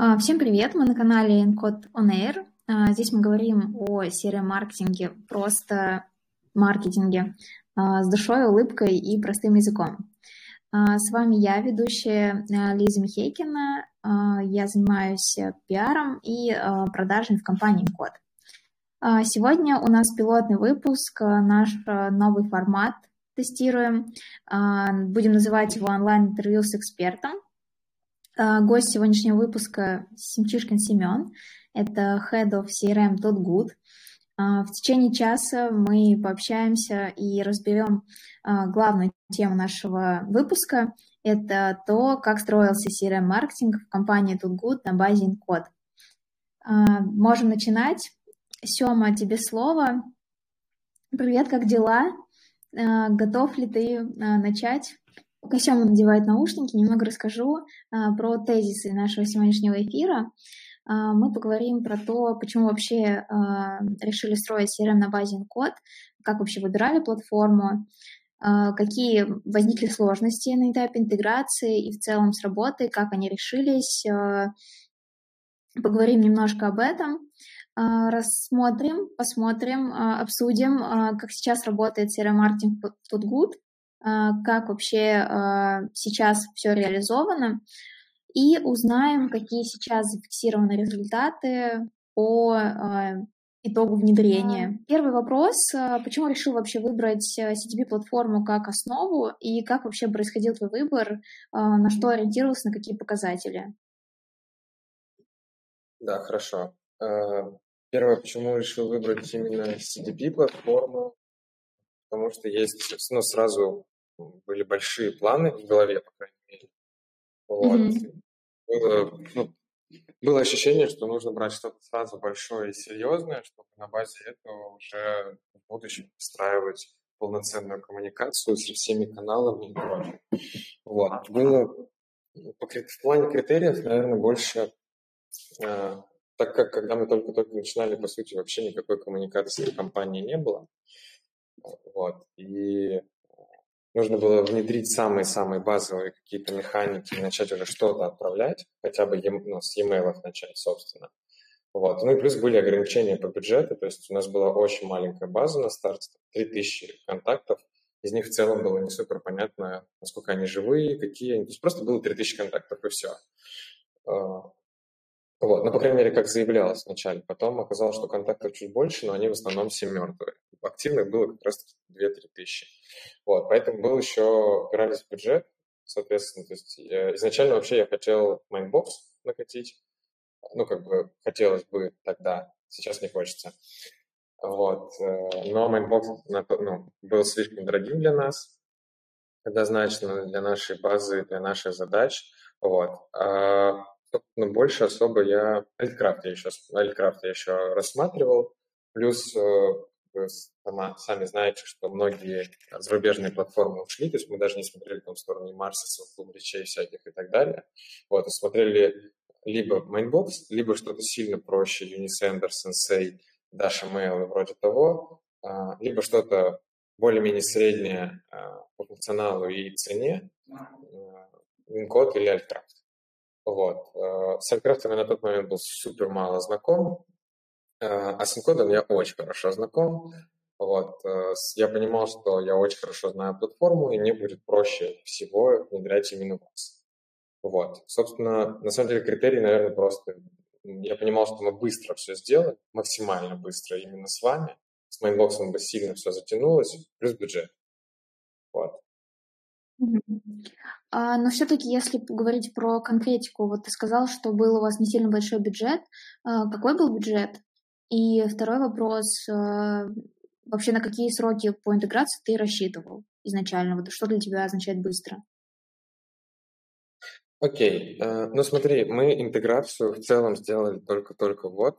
[0.00, 0.76] А, всем привет!
[0.76, 2.46] Мы на канале Encode On Air.
[2.68, 6.04] А, здесь мы говорим о CRM-маркетинге, просто
[6.54, 7.34] маркетинге,
[7.74, 10.08] а, с душой, улыбкой и простым языком.
[10.72, 13.86] С вами я, ведущая Лиза Михейкина.
[14.44, 16.52] Я занимаюсь пиаром и
[16.92, 19.24] продажами в компании Encode.
[19.24, 22.94] Сегодня у нас пилотный выпуск, наш новый формат
[23.34, 24.06] тестируем.
[24.46, 27.32] Будем называть его онлайн-интервью с экспертом.
[28.40, 31.32] А, гость сегодняшнего выпуска Семчишкин Семен.
[31.74, 33.70] Это Head of CRM Tot Good.
[34.36, 38.04] А, в течение часа мы пообщаемся и разберем
[38.44, 40.94] а, главную тему нашего выпуска.
[41.24, 45.66] Это то, как строился CRM-маркетинг в компании Tut Good на базе Encode.
[46.64, 48.12] Можем начинать.
[48.64, 50.04] Сема, тебе слово.
[51.10, 52.12] Привет, как дела?
[52.72, 54.97] Готов ли ты начать?
[55.40, 57.58] Пока Сема надевает наушники, немного расскажу
[57.90, 60.30] а, про тезисы нашего сегодняшнего эфира.
[60.84, 65.74] А, мы поговорим про то, почему вообще а, решили строить CRM на базе Encode,
[66.24, 67.86] как вообще выбирали платформу,
[68.40, 74.04] а, какие возникли сложности на этапе интеграции и в целом с работой, как они решились.
[74.06, 74.52] А,
[75.82, 77.18] поговорим немножко об этом
[77.74, 80.78] а, рассмотрим, посмотрим, обсудим,
[81.18, 83.54] как сейчас работает CRM-маркетинг Тут Good,
[84.00, 87.60] как вообще а, сейчас все реализовано,
[88.34, 93.14] и узнаем, какие сейчас зафиксированы результаты по а,
[93.62, 94.78] итогу внедрения.
[94.86, 95.56] Первый вопрос,
[96.04, 101.18] почему решил вообще выбрать CTP-платформу как основу, и как вообще происходил твой выбор,
[101.52, 103.74] на что ориентировался, на какие показатели?
[106.00, 106.74] Да, хорошо.
[107.90, 111.17] Первое, почему решил выбрать именно CDP-платформу,
[112.08, 113.86] потому что есть, ну, сразу
[114.46, 116.68] были большие планы в голове, по крайней мере.
[117.48, 117.80] Вот.
[117.80, 118.20] Mm-hmm.
[118.66, 119.54] Было, ну,
[120.20, 125.38] было ощущение, что нужно брать что-то сразу большое и серьезное, чтобы на базе этого уже
[125.54, 130.20] в будущем встраивать полноценную коммуникацию со всеми каналами и прочим.
[130.84, 131.30] Вот.
[131.30, 131.88] Было
[132.58, 134.72] по, в плане критериев, наверное, больше,
[135.62, 135.96] э,
[136.36, 140.68] так как когда мы только-только начинали, по сути, вообще никакой коммуникации в компании не было.
[141.94, 142.26] Вот.
[142.36, 143.00] И
[143.94, 149.60] нужно было внедрить самые-самые базовые какие-то механики и начать уже что-то отправлять, хотя бы ну,
[149.60, 151.08] с e-mail начать, собственно.
[151.74, 152.02] Вот.
[152.02, 155.60] Ну и плюс были ограничения по бюджету, то есть у нас была очень маленькая база
[155.60, 156.00] на старт,
[156.32, 157.60] 3000 контактов,
[158.02, 161.44] из них в целом было не супер понятно, насколько они живые, какие они.
[161.44, 163.10] То есть просто было 3000 контактов и все.
[165.40, 167.20] А, вот, ну, по крайней мере, как заявлялось вначале.
[167.20, 170.34] Потом оказалось, что контактов чуть больше, но они в основном все мертвые.
[170.62, 172.66] Активных было как раз 2-3 тысячи.
[173.24, 174.22] Вот, поэтому был еще,
[174.66, 175.46] упирались в бюджет,
[175.84, 178.86] соответственно, то есть э, изначально вообще я хотел Mindbox
[179.24, 179.80] накатить,
[180.54, 183.52] ну, как бы хотелось бы тогда, сейчас не хочется.
[184.42, 188.58] Вот, э, но Mindbox ну, был слишком дорогим для нас,
[189.44, 192.24] однозначно для нашей базы, для наших задач.
[192.60, 192.98] Вот.
[194.10, 195.64] А Собственно, больше особо я...
[195.78, 198.54] Элькрафт я еще, Элькрафт я еще рассматривал.
[198.92, 199.40] Плюс э,
[200.14, 200.28] вы
[200.64, 205.14] сама, сами знаете, что многие зарубежные платформы ушли, то есть мы даже не смотрели там
[205.14, 207.64] в сторону Марса, клуб речей всяких и так далее.
[208.08, 209.12] Вот, и смотрели
[209.44, 213.18] либо Mainbox, либо что-то сильно проще, Unisender, Sensei,
[213.54, 216.60] Dasha Mail вроде того, а, либо что-то
[216.98, 220.30] более-менее среднее а, по функционалу и цене,
[221.68, 222.77] WinCode или Altcraft.
[223.48, 223.90] Вот.
[223.94, 227.06] Э, с Alcraft я на тот момент был супер мало знаком,
[227.80, 230.12] э, а с Encode я очень хорошо знаком.
[230.58, 231.02] Вот.
[231.06, 236.12] Э, я понимал, что я очень хорошо знаю платформу, и мне будет проще всего внедрять
[236.12, 236.84] именно вас.
[237.42, 237.82] Вот.
[237.86, 240.16] Собственно, на самом деле критерий, наверное, просто...
[240.62, 244.58] Я понимал, что мы быстро все сделаем, максимально быстро именно с вами.
[244.90, 247.50] С майнбоксом бы сильно все затянулось, плюс бюджет.
[248.52, 248.78] Вот.
[250.90, 254.86] А, но все-таки, если говорить про конкретику, вот ты сказал, что был у вас не
[254.86, 255.80] сильно большой бюджет.
[256.24, 257.36] А, какой был бюджет?
[257.90, 259.86] И второй вопрос, а,
[260.46, 263.76] вообще на какие сроки по интеграции ты рассчитывал изначально?
[263.76, 265.18] Вот что для тебя означает быстро?
[267.40, 268.30] Окей, okay.
[268.34, 271.78] ну смотри, мы интеграцию в целом сделали только-только вот,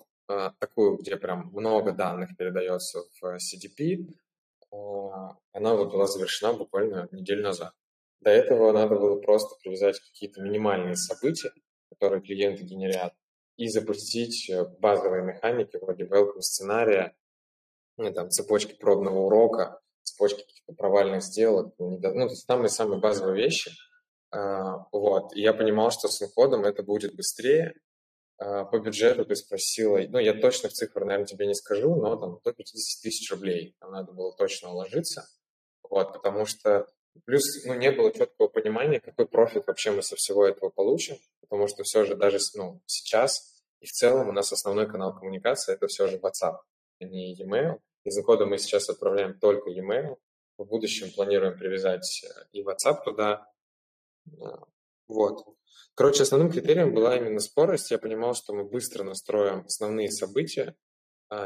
[0.57, 4.07] такую, где прям много данных передается в CDP.
[5.51, 7.73] Она вот была завершена буквально неделю назад.
[8.21, 11.51] До этого надо было просто привязать какие-то минимальные события,
[11.89, 13.13] которые клиенты генерят,
[13.57, 17.15] и запустить э, базовые механики вроде welcome сценария,
[17.97, 23.71] ну, там, цепочки пробного урока, цепочки каких-то провальных сделок, ну, то есть самые-самые базовые вещи.
[24.31, 25.35] А, вот.
[25.35, 27.73] И я понимал, что с инкодом это будет быстрее,
[28.37, 32.39] А, по бюджету ты спросила, ну, я точных цифр, наверное, тебе не скажу, но там
[32.43, 35.27] до 50 тысяч рублей там надо было точно уложиться,
[35.83, 36.87] вот, потому что
[37.25, 41.67] плюс, ну, не было четкого понимания, какой профит вообще мы со всего этого получим, потому
[41.67, 45.87] что все же даже, ну, сейчас и в целом у нас основной канал коммуникации– это
[45.87, 46.57] все же WhatsApp,
[46.99, 47.79] а не e-mail.
[48.03, 50.17] Из кода мы сейчас отправляем только e-mail,
[50.57, 53.49] в будущем планируем привязать э, и WhatsApp туда,
[54.41, 54.65] а,
[55.07, 55.45] вот.
[55.95, 57.91] Короче, основным критерием была именно скорость.
[57.91, 60.75] Я понимал, что мы быстро настроим основные события,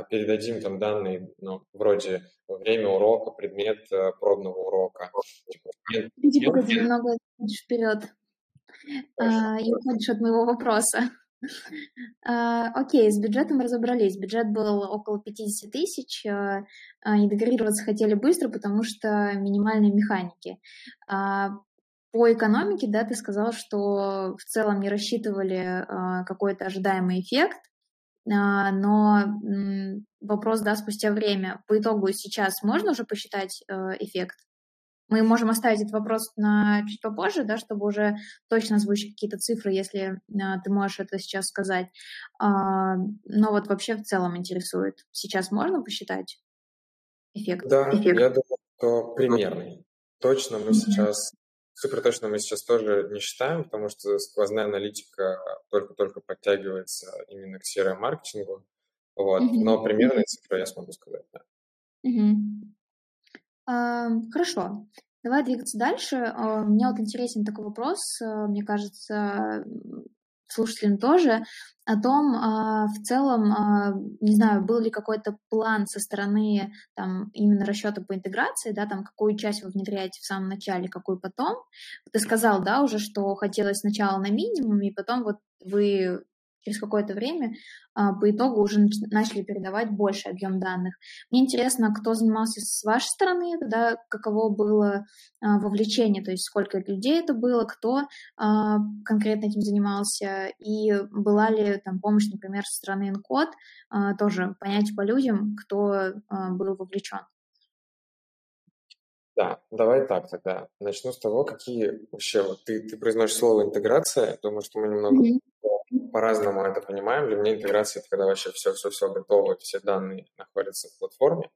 [0.09, 5.12] передадим там данные, ну, вроде время урока, предмет э, пробного урока.
[6.18, 7.18] Иди, погоди, немного
[7.63, 8.03] вперед.
[9.18, 11.09] А, и уходишь от моего вопроса.
[12.25, 14.18] А, окей, с бюджетом разобрались.
[14.18, 16.25] Бюджет был около 50 тысяч.
[16.25, 16.63] А,
[17.06, 20.59] интегрироваться хотели быстро, потому что минимальные механики.
[21.07, 21.50] А,
[22.12, 25.83] по экономике, да, ты сказал, что в целом не рассчитывали
[26.27, 27.57] какой-то ожидаемый эффект,
[28.25, 34.38] но э, вопрос, да, спустя время, по итогу сейчас можно уже посчитать э, эффект?
[35.10, 38.16] Мы можем оставить этот вопрос на чуть попозже, да, чтобы уже
[38.50, 41.88] точно озвучить какие-то цифры, если э, ты можешь это сейчас сказать.
[42.42, 42.46] Э,
[43.25, 46.40] но вот вообще в целом интересует, сейчас можно посчитать
[47.34, 47.68] эффект?
[47.68, 48.20] Да, эффект?
[48.20, 49.86] я думаю, что примерный.
[50.20, 50.74] Точно мы mm-hmm.
[50.74, 51.34] сейчас
[51.74, 55.40] Супер точно мы сейчас тоже не считаем, потому что сквозная аналитика
[55.70, 58.64] только-только подтягивается именно к CRM-маркетингу.
[59.16, 59.42] Вот.
[59.42, 59.64] Mm-hmm.
[59.64, 61.40] Но примерные цифры я смогу сказать, да.
[62.08, 62.74] Mm-hmm.
[63.66, 64.88] А, хорошо.
[65.24, 66.18] Давай двигаться дальше.
[66.18, 68.22] А, мне вот интересен такой вопрос.
[68.22, 69.66] А, мне кажется,
[70.53, 71.44] слушателям тоже,
[71.85, 77.29] о том, а, в целом, а, не знаю, был ли какой-то план со стороны там,
[77.33, 81.57] именно расчета по интеграции, да, там, какую часть вы внедряете в самом начале, какую потом.
[82.11, 86.23] Ты сказал, да, уже, что хотелось сначала на минимуме, и потом вот вы
[86.63, 87.54] через какое-то время
[87.94, 90.95] а, по итогу уже начали передавать больше объем данных.
[91.30, 95.06] Мне интересно, кто занимался с вашей стороны, да, каково было
[95.42, 98.04] а, вовлечение, то есть сколько людей это было, кто
[98.38, 103.51] а, конкретно этим занимался, и была ли там помощь, например, со стороны Encode,
[104.18, 107.19] тоже понять по людям, кто был вовлечен.
[109.36, 110.68] Да, давай так тогда.
[110.80, 115.24] Начну с того, какие вообще, вот ты, ты произносишь слово интеграция, думаю, что мы немного
[115.24, 115.39] mm-hmm
[116.12, 117.28] по-разному это понимаем.
[117.28, 121.50] Для меня интеграция– это когда вообще все-все-все готово, все данные находятся в платформе.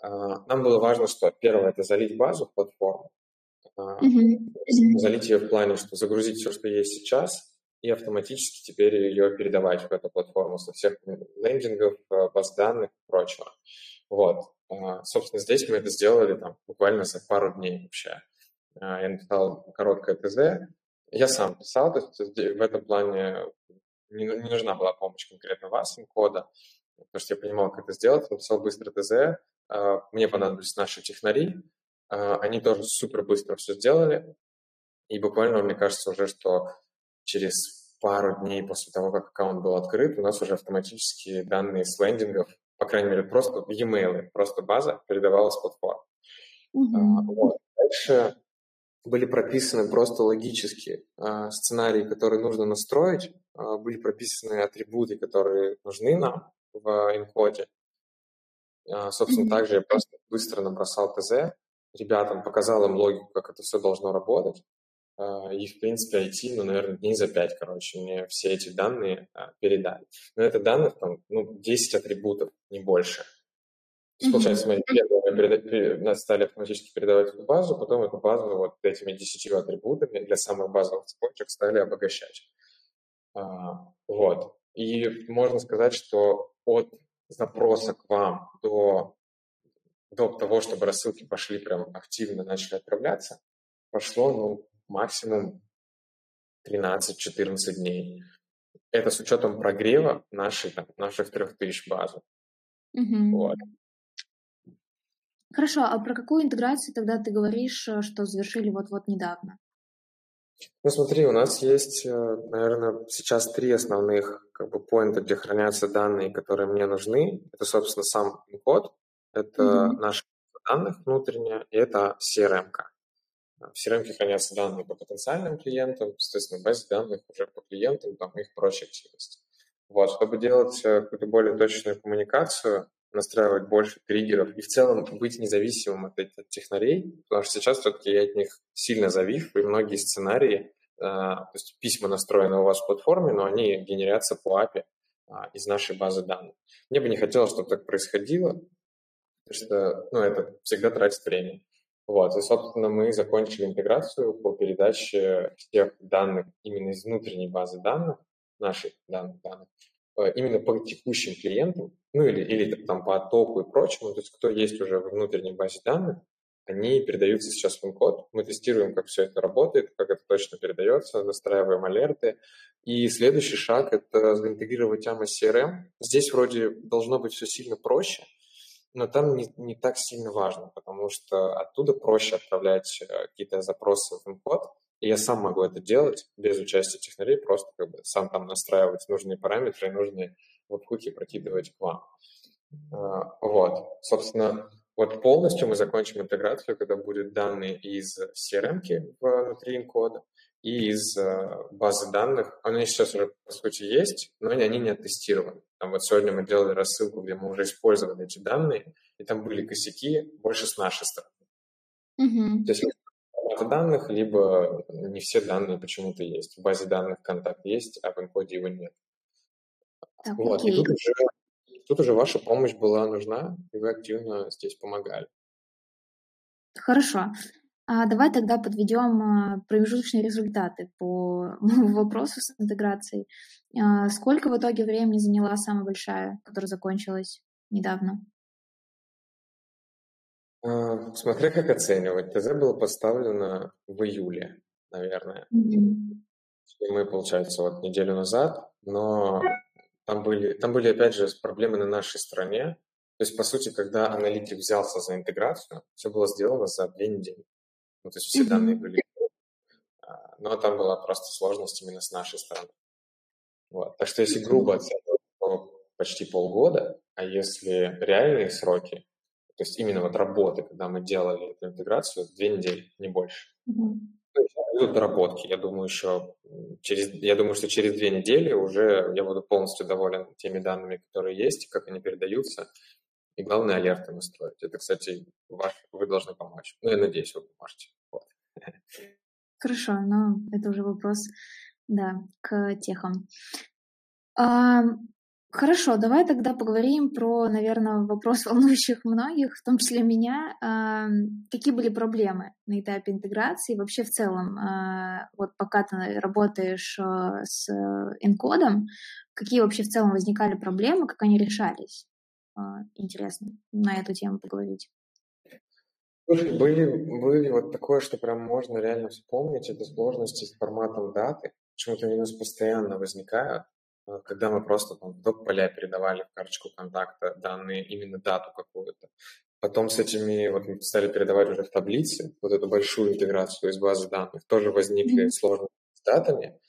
[0.00, 3.10] А, нам было важно, что первое– это залить базу в платформу,
[3.78, 4.98] mm-hmm.
[4.98, 9.82] залить ее в плане, что загрузить все, что есть сейчас, и автоматически теперь ее передавать
[9.82, 10.96] в эту платформу со всех
[11.36, 13.52] лендингов, э, баз данных и прочего.
[14.10, 14.52] Вот.
[14.68, 18.20] А, собственно, здесь мы это сделали там, буквально за пару дней вообще.
[18.80, 20.68] А, я написал короткое ТЗ,
[21.10, 23.46] я сам писал, то есть в этом плане
[24.10, 26.48] не, не нужна была помощь конкретно вас, кода,
[26.96, 29.38] потому что я понимал, как это сделать, написал быстро ТЗ,
[29.68, 31.54] а, мне понадобились наши технари,
[32.08, 34.34] а, они тоже супер быстро все сделали,
[35.08, 36.68] и буквально, мне кажется, уже что
[37.24, 41.98] через пару дней после того, как аккаунт был открыт, у нас уже автоматически данные с
[41.98, 46.04] лендингов, по крайней мере, просто e-mail, просто база передавалась в платформу.
[46.76, 47.34] Mm-hmm.
[47.34, 47.56] Вот.
[47.76, 48.36] Дальше
[49.08, 56.16] были прописаны просто логически э, сценарии, которые нужно настроить, э, были прописаны атрибуты, которые нужны
[56.16, 57.66] нам в инкоде.
[58.86, 59.50] Э, собственно, mm-hmm.
[59.50, 61.54] также я просто быстро набросал ТЗ,
[61.98, 64.62] ребятам показал им логику, как это все должно работать.
[65.50, 69.26] И, в принципе, IT, ну, наверное, дней за пять, короче, мне все эти данные
[69.58, 70.06] передали.
[70.36, 73.24] Но это данных там, ну, 10 атрибутов, не больше.
[74.20, 79.58] Есть, получается, мы первое стали автоматически передавать эту базу, потом эту базу вот этими десятью
[79.58, 82.50] атрибутами для самых базовых цепочек стали обогащать.
[83.34, 84.56] А, вот.
[84.74, 86.92] И можно сказать, что от
[87.28, 89.16] запроса к вам до,
[90.10, 93.40] до того, чтобы рассылки пошли прям активно, начали отправляться,
[93.90, 95.62] прошло ну, максимум
[96.68, 98.22] 13-14 дней.
[98.90, 102.20] Это с учетом прогрева нашей, там, наших 3000 базы.
[102.96, 103.30] Mm-hmm.
[103.32, 103.58] Вот.
[105.54, 109.58] Хорошо, а про какую интеграцию тогда ты говоришь, э, что завершили вот-вот недавно?
[110.82, 115.88] Ну смотри, у нас есть, э, наверное, сейчас три основных как бы поинта, где хранятся
[115.88, 117.42] данные, которые мне нужны.
[117.52, 118.92] Это, собственно, сам код,
[119.32, 120.00] это mm-hmm.
[120.00, 120.24] наши
[120.68, 122.70] данных внутренние, и это CRM.
[122.70, 122.84] -ка.
[123.60, 128.52] В CRM хранятся данные по потенциальным клиентам, соответственно, базе данных уже по клиентам, там их
[128.54, 129.40] прочие активности.
[129.88, 135.38] Вот, чтобы делать э, какую-то более точную коммуникацию, настраивать больше триггеров и в целом быть
[135.38, 139.96] независимым от этих технарей, потому что сейчас все-таки я от них сильно завис, и многие
[139.96, 144.82] сценарии то есть письма настроены у вас в платформе, но они генерятся по API
[145.52, 146.54] из нашей базы данных.
[146.90, 148.60] Мне бы не хотелось, чтобы так происходило,
[149.44, 151.60] потому что ну, это всегда тратит время.
[152.06, 158.16] Вот, и, собственно, мы закончили интеграцию по передаче всех данных именно из внутренней базы данных,
[158.58, 159.68] наших данных, данных
[160.16, 164.30] э, именно по текущим клиентам, ну или, или там по оттоку и прочему, то есть
[164.30, 166.18] кто есть уже в внутренней базе данных,
[166.64, 168.28] они передаются сейчас в инкод.
[168.32, 172.36] Мы тестируем, как все это работает, как это точно передается, настраиваем алерты.
[172.84, 175.84] И следующий шаг– это заинтегрировать AMA CRM.
[175.98, 178.22] Здесь вроде должно быть все сильно проще–
[178.94, 184.16] но там не, не так сильно важно, потому что оттуда проще отправлять э, какие-то запросы
[184.24, 184.62] в инкод,
[185.00, 189.06] и я сам могу это делать без участия технарей, просто как бы сам там настраивать
[189.08, 190.34] нужные параметры, нужные
[190.68, 192.02] веб-хуки прокидывать к вам.
[192.92, 198.80] А, вот, собственно, вот полностью мы закончим интеграцию, когда будут данные из CRM
[199.20, 200.22] внутри инкода,
[200.62, 202.58] и из э, базы данных.
[202.62, 205.62] Они сейчас уже, по сути, есть, но они не оттестированы.
[205.78, 209.64] Там вот сегодня мы делали рассылку, где мы уже использовали эти данные, и там были
[209.64, 211.32] косяки больше с нашей стороны.
[212.20, 212.64] Mm-hmm.
[212.64, 212.84] То есть
[213.44, 216.58] база данных, либо не все данные почему-то есть.
[216.58, 218.92] В базе данных контакт есть, а в инкоде его нет.
[220.24, 220.64] Так, вот.
[220.64, 221.12] И тут уже,
[221.86, 225.26] тут уже ваша помощь была нужна, и вы активно здесь помогали.
[226.76, 227.32] Хорошо.
[227.90, 233.26] А давай тогда подведем а, промежуточные результаты по вопросу с интеграцией.
[233.80, 238.20] А, сколько в итоге времени заняла самая большая, которая закончилась недавно?
[240.62, 242.34] А, смотря как оценивать.
[242.34, 244.60] ТЗ было поставлено в июле,
[244.90, 245.46] наверное.
[245.54, 246.90] Mm-hmm.
[246.90, 249.40] Мы, получается, вот неделю назад, но
[250.08, 252.78] там были, там были, опять же, проблемы на нашей стороне.
[253.18, 257.44] То есть, по сути, когда аналитик взялся за интеграцию, все было сделано за две недели.
[258.04, 258.48] Ну, то есть все mm-hmm.
[258.48, 259.02] данные были.
[260.00, 262.70] А, но там была просто сложность именно с нашей стороны.
[263.70, 263.98] Вот.
[263.98, 269.04] Так что если грубо оценивать, то почти полгода, а если реальные сроки,
[269.56, 273.48] то есть именно вот работы, когда мы делали эту интеграцию, две недели, не больше.
[273.68, 273.98] Mm-hmm.
[274.72, 275.46] Будут доработки.
[275.46, 276.34] Я думаю, еще
[276.82, 281.36] через, я думаю, что через две недели уже я буду полностью доволен теми данными, которые
[281.36, 282.70] есть, как они передаются,
[283.36, 284.62] и главное, алерты настроить.
[284.62, 286.76] Это, кстати, ваш, вы должны помочь.
[286.82, 287.88] Ну, я надеюсь, вы поможете.
[288.10, 288.24] Вот.
[289.58, 291.28] Хорошо, но это уже вопрос,
[291.86, 293.26] да, к техам.
[294.36, 294.82] А,
[295.50, 300.56] хорошо, давай тогда поговорим про, наверное, вопрос волнующих многих, в том числе меня.
[300.62, 301.08] А,
[301.50, 303.76] какие были проблемы на этапе интеграции?
[303.76, 307.68] Вообще в целом, а, вот пока ты работаешь а, с
[308.20, 308.86] энкодом,
[309.34, 312.06] какие вообще в целом возникали проблемы, как они решались?
[312.96, 314.90] Интересно на эту тему поговорить.
[316.26, 316.84] Были,
[317.20, 321.52] были вот такое, что прям можно реально вспомнить, это сложности с форматом даты.
[321.72, 323.62] Почему-то у нас постоянно возникают,
[324.24, 329.08] когда мы просто там в док-поля передавали в карточку контакта данные, именно дату какую-то.
[329.60, 333.78] Потом с этими, вот мы стали передавать уже в таблице, вот эту большую интеграцию из
[333.78, 335.30] базы данных, тоже возникли mm-hmm.
[335.30, 336.60] сложности с датами,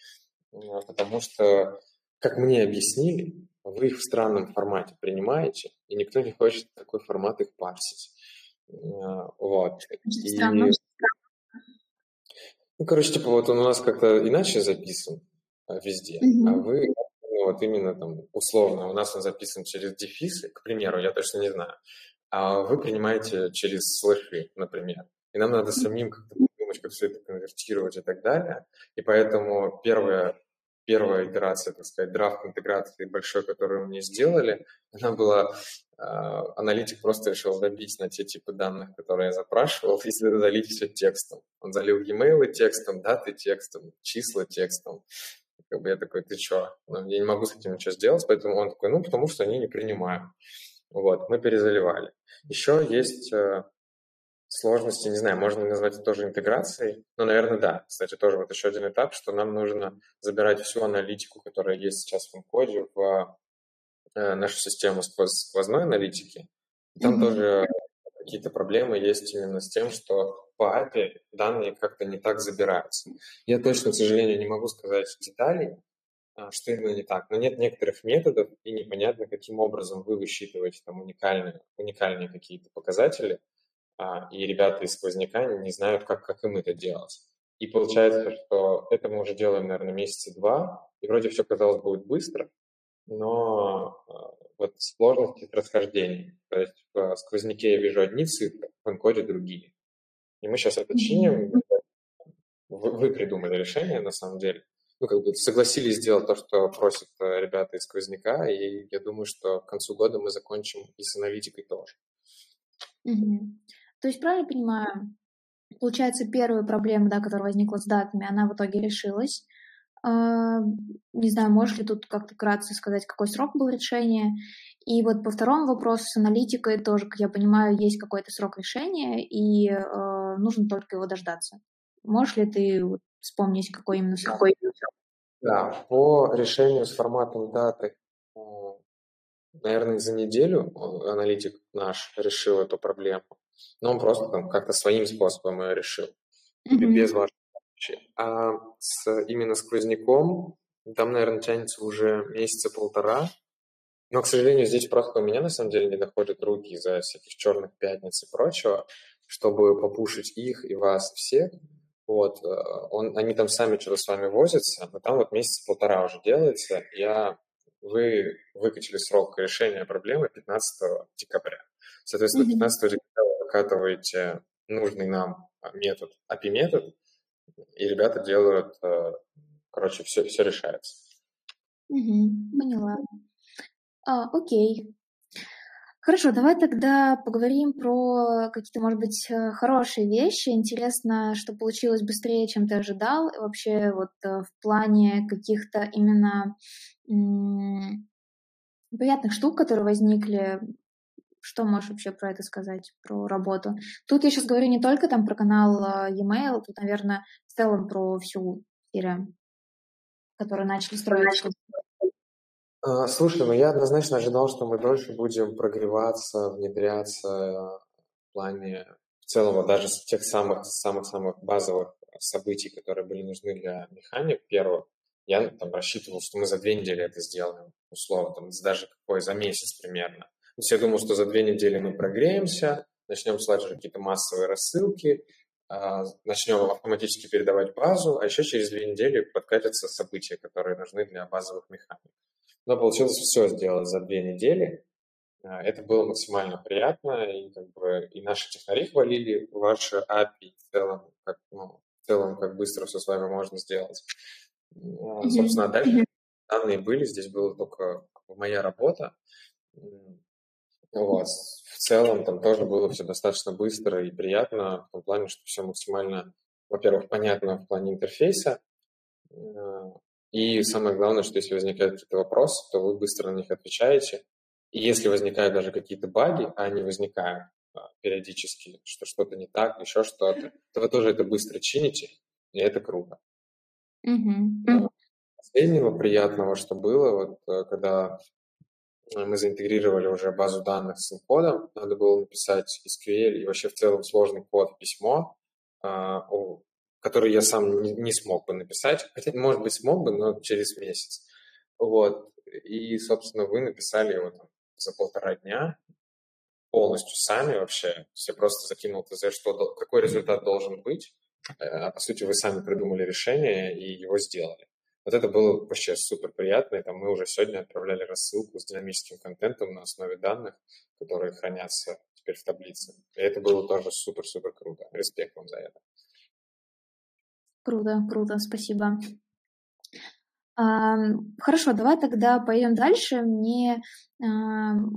[0.52, 1.80] а, потому что,
[2.18, 7.42] как мне объяснили, вы их в странном формате принимаете, и никто не хочет такой формат
[7.42, 8.12] их парсить.
[8.72, 9.84] А, вот.
[10.06, 10.40] И...
[12.80, 15.22] Ну, короче, типа, вот он у нас как-то иначе записан
[15.68, 16.50] а, везде, mm-hmm.
[16.50, 16.88] а вы
[17.52, 21.52] вот именно там условно, у нас он записан через дефисы, к примеру, я точно не
[21.52, 21.74] знаю,
[22.30, 25.06] а вы принимаете через слэши, например.
[25.34, 28.66] И нам надо самим как-то думать, как все это конвертировать и так далее.
[28.96, 30.40] И поэтому первое,
[30.86, 35.56] первая итерация, так сказать, драфт интеграции большой, которую мне сделали, она была,
[35.98, 36.02] э,
[36.56, 41.42] аналитик просто решил добить на те типы данных, которые я запрашивал, и залить все текстом.
[41.62, 45.04] Он залил e-mail текстом, даты текстом, числа текстом.
[45.70, 46.76] Как бы я такой, ты чё?
[46.88, 49.60] Ну, я не могу с этим ничего сделать, поэтому он такой, ну, потому что они
[49.60, 50.24] не принимают.
[50.90, 52.12] Вот, мы перезаливали.
[52.48, 53.64] Еще есть э,
[54.48, 57.86] сложности, не знаю, можно назвать это тоже интеграцией, но, наверное, да.
[57.88, 62.32] Кстати, тоже вот еще один этап, что нам нужно забирать всю аналитику, которая есть сейчас
[62.34, 63.38] в коде в
[64.16, 66.48] э, нашу систему сквозной аналитики.
[67.00, 67.26] Там mm-hmm.
[67.26, 67.68] тоже
[68.18, 73.12] какие-то проблемы есть именно с тем, что по API данные как-то не так забираются.
[73.46, 75.78] Я точно, к сожалению, не могу сказать деталей,
[76.36, 77.30] а, что именно не так.
[77.30, 83.40] Но нет некоторых методов, и непонятно, каким образом вы высчитываете там уникальные, уникальные какие-то показатели,
[83.98, 87.22] а, и ребята из сквозняка не знают, как, как им это делать.
[87.60, 92.06] И получается, что это мы уже делаем, наверное, месяца два, и вроде все, казалось, будет
[92.06, 92.50] быстро,
[93.06, 96.38] но а, вот сложности с расхождением.
[96.50, 99.74] То есть в сквозняке я вижу одни цифры, в энкоде другие.
[100.42, 101.52] И мы сейчас это чиним,
[102.70, 104.64] вы, вы придумали решение, на самом деле.
[105.00, 109.26] Ну, как бы согласились сделать то, что просят э, ребята из сквозняка, и я думаю,
[109.26, 111.96] что к концу года мы закончим и с аналитикой тоже.
[113.06, 113.40] Угу.
[114.02, 115.16] То есть, правильно понимаю,
[115.80, 119.46] получается, первая проблема, да, которая возникла с датами, она в итоге решилась.
[120.02, 120.60] А,
[121.14, 124.34] не знаю, можешь ли тут как-то кратко сказать, какой срок был решения?
[124.86, 129.24] И вот по второму вопросу с аналитикой тоже, как я понимаю, есть какой-то срок решения,
[129.26, 131.60] и э, нужно только его дождаться.
[132.04, 132.84] Можешь ли ты
[133.20, 134.42] вспомнить, какой именно срок?
[135.42, 137.96] Да, по решению с форматом даты,
[139.54, 143.24] наверное, за неделю аналитик наш решил эту проблему.
[143.82, 146.06] Но он просто там как-то своим способом ее решил,
[146.68, 146.94] mm-hmm.
[146.94, 147.34] без помощи.
[148.16, 150.58] А с, именно сквозняком
[150.96, 153.30] там, наверное, тянется уже месяца полтора.
[154.10, 157.36] Но, к сожалению, здесь просто у меня, на самом деле, не доходят руки из-за всяких
[157.36, 158.88] черных пятниц и прочего,
[159.28, 161.52] чтобы попушить их и вас всех.
[162.08, 162.48] Вот, э,
[162.90, 166.84] он, они там сами что-то с вами возятся, но там вот месяца полтора уже делается.
[166.96, 167.38] Я,
[167.82, 171.60] вы выкачали срок решения проблемы 15 декабря.
[172.04, 176.96] Соответственно, 15 декабря вы выкатываете нужный нам метод, API-метод,
[177.76, 179.14] и ребята делают, э,
[179.72, 180.96] короче, все, все решается.
[181.90, 182.98] Угу, поняла.
[184.06, 184.96] А, окей.
[186.02, 190.50] Хорошо, давай тогда поговорим про какие-то, может быть, э, хорошие вещи.
[190.50, 193.30] Интересно, что получилось быстрее, чем ты ожидал.
[193.30, 196.56] И вообще вот э, в плане каких-то именно
[198.98, 200.60] приятных штук, которые возникли,
[201.42, 203.76] что можешь вообще про это сказать, про работу?
[204.08, 208.20] Тут я сейчас говорю не только там про канал e-mail, тут, наверное, в целом про
[208.20, 209.34] всю серию,
[210.38, 211.44] которую начали строить.
[212.82, 218.86] А, слушай, ну я однозначно ожидал, что мы дольше будем прогреваться, внедряться в плане
[219.20, 224.86] в целом даже с тех самых самых-самых базовых событий, которые были нужны для механик первых.
[225.28, 229.34] Я там рассчитывал, что мы за две недели это сделаем, условно, там, даже какой, за
[229.34, 230.28] месяц примерно.
[230.60, 235.24] То есть я думал, что за две недели мы прогреемся, начнем слать какие-то массовые рассылки,
[235.70, 241.26] а, начнем автоматически передавать базу, а еще через две недели подкатятся события, которые нужны для
[241.28, 242.12] базовых механик.
[242.66, 244.84] Но получилось все сделать за две недели.
[245.46, 250.72] А, это было максимально приятно, и, как бы, и наши технари хвалили ваши API в
[250.74, 254.04] целом, как, ну, в целом, как быстро все с вами можно сделать.
[254.76, 255.30] Mm-hmm.
[255.30, 256.04] Собственно, дальше
[256.50, 259.16] данные были, здесь была только моя работа.
[260.92, 261.26] Вот.
[261.26, 265.64] В целом там тоже было все достаточно быстро и приятно, в том плане, что все
[265.64, 266.34] максимально,
[266.70, 268.60] во-первых, понятно в плане интерфейса,
[269.32, 269.94] а,
[270.32, 274.24] и самое главное, что если возникают какие-то вопросы, то вы быстро на них отвечаете.
[274.72, 279.80] И если возникают даже какие-то баги, а они возникают а, периодически, что что-то не так,
[279.80, 282.10] еще что-то, то вы тоже это быстро чините,
[282.52, 283.18] и это круто.
[284.06, 284.90] Mm-hmm.
[285.36, 288.20] Последнего приятного, что было, вот э, когда
[289.16, 294.04] мы заинтегрировали уже базу данных с кодом, надо было написать SQL и вообще в целом
[294.04, 295.38] сложный код, письмо,
[295.82, 296.28] а,
[297.00, 299.10] который я сам не, смог бы написать.
[299.14, 301.26] Хотя, может быть, смог бы, но через месяц.
[301.78, 302.32] Вот.
[302.64, 305.78] И, собственно, вы написали его там за полтора дня
[306.72, 308.08] полностью сами вообще.
[308.14, 311.14] Все просто закинул ТЗ, что, какой результат должен быть.
[311.60, 314.68] Э, а по сути вы сами придумали решение и его сделали.
[315.06, 316.78] Вот это было вообще супер приятно.
[316.78, 320.56] И там мы уже сегодня отправляли рассылку с динамическим контентом на основе данных,
[321.00, 322.94] которые хранятся теперь в таблице.
[323.16, 324.88] И это было тоже супер-супер круто.
[324.92, 325.80] Респект вам за это.
[327.64, 328.98] Круто, круто, спасибо.
[330.60, 333.22] Хорошо, давай тогда пойдем дальше.
[333.22, 333.82] Мне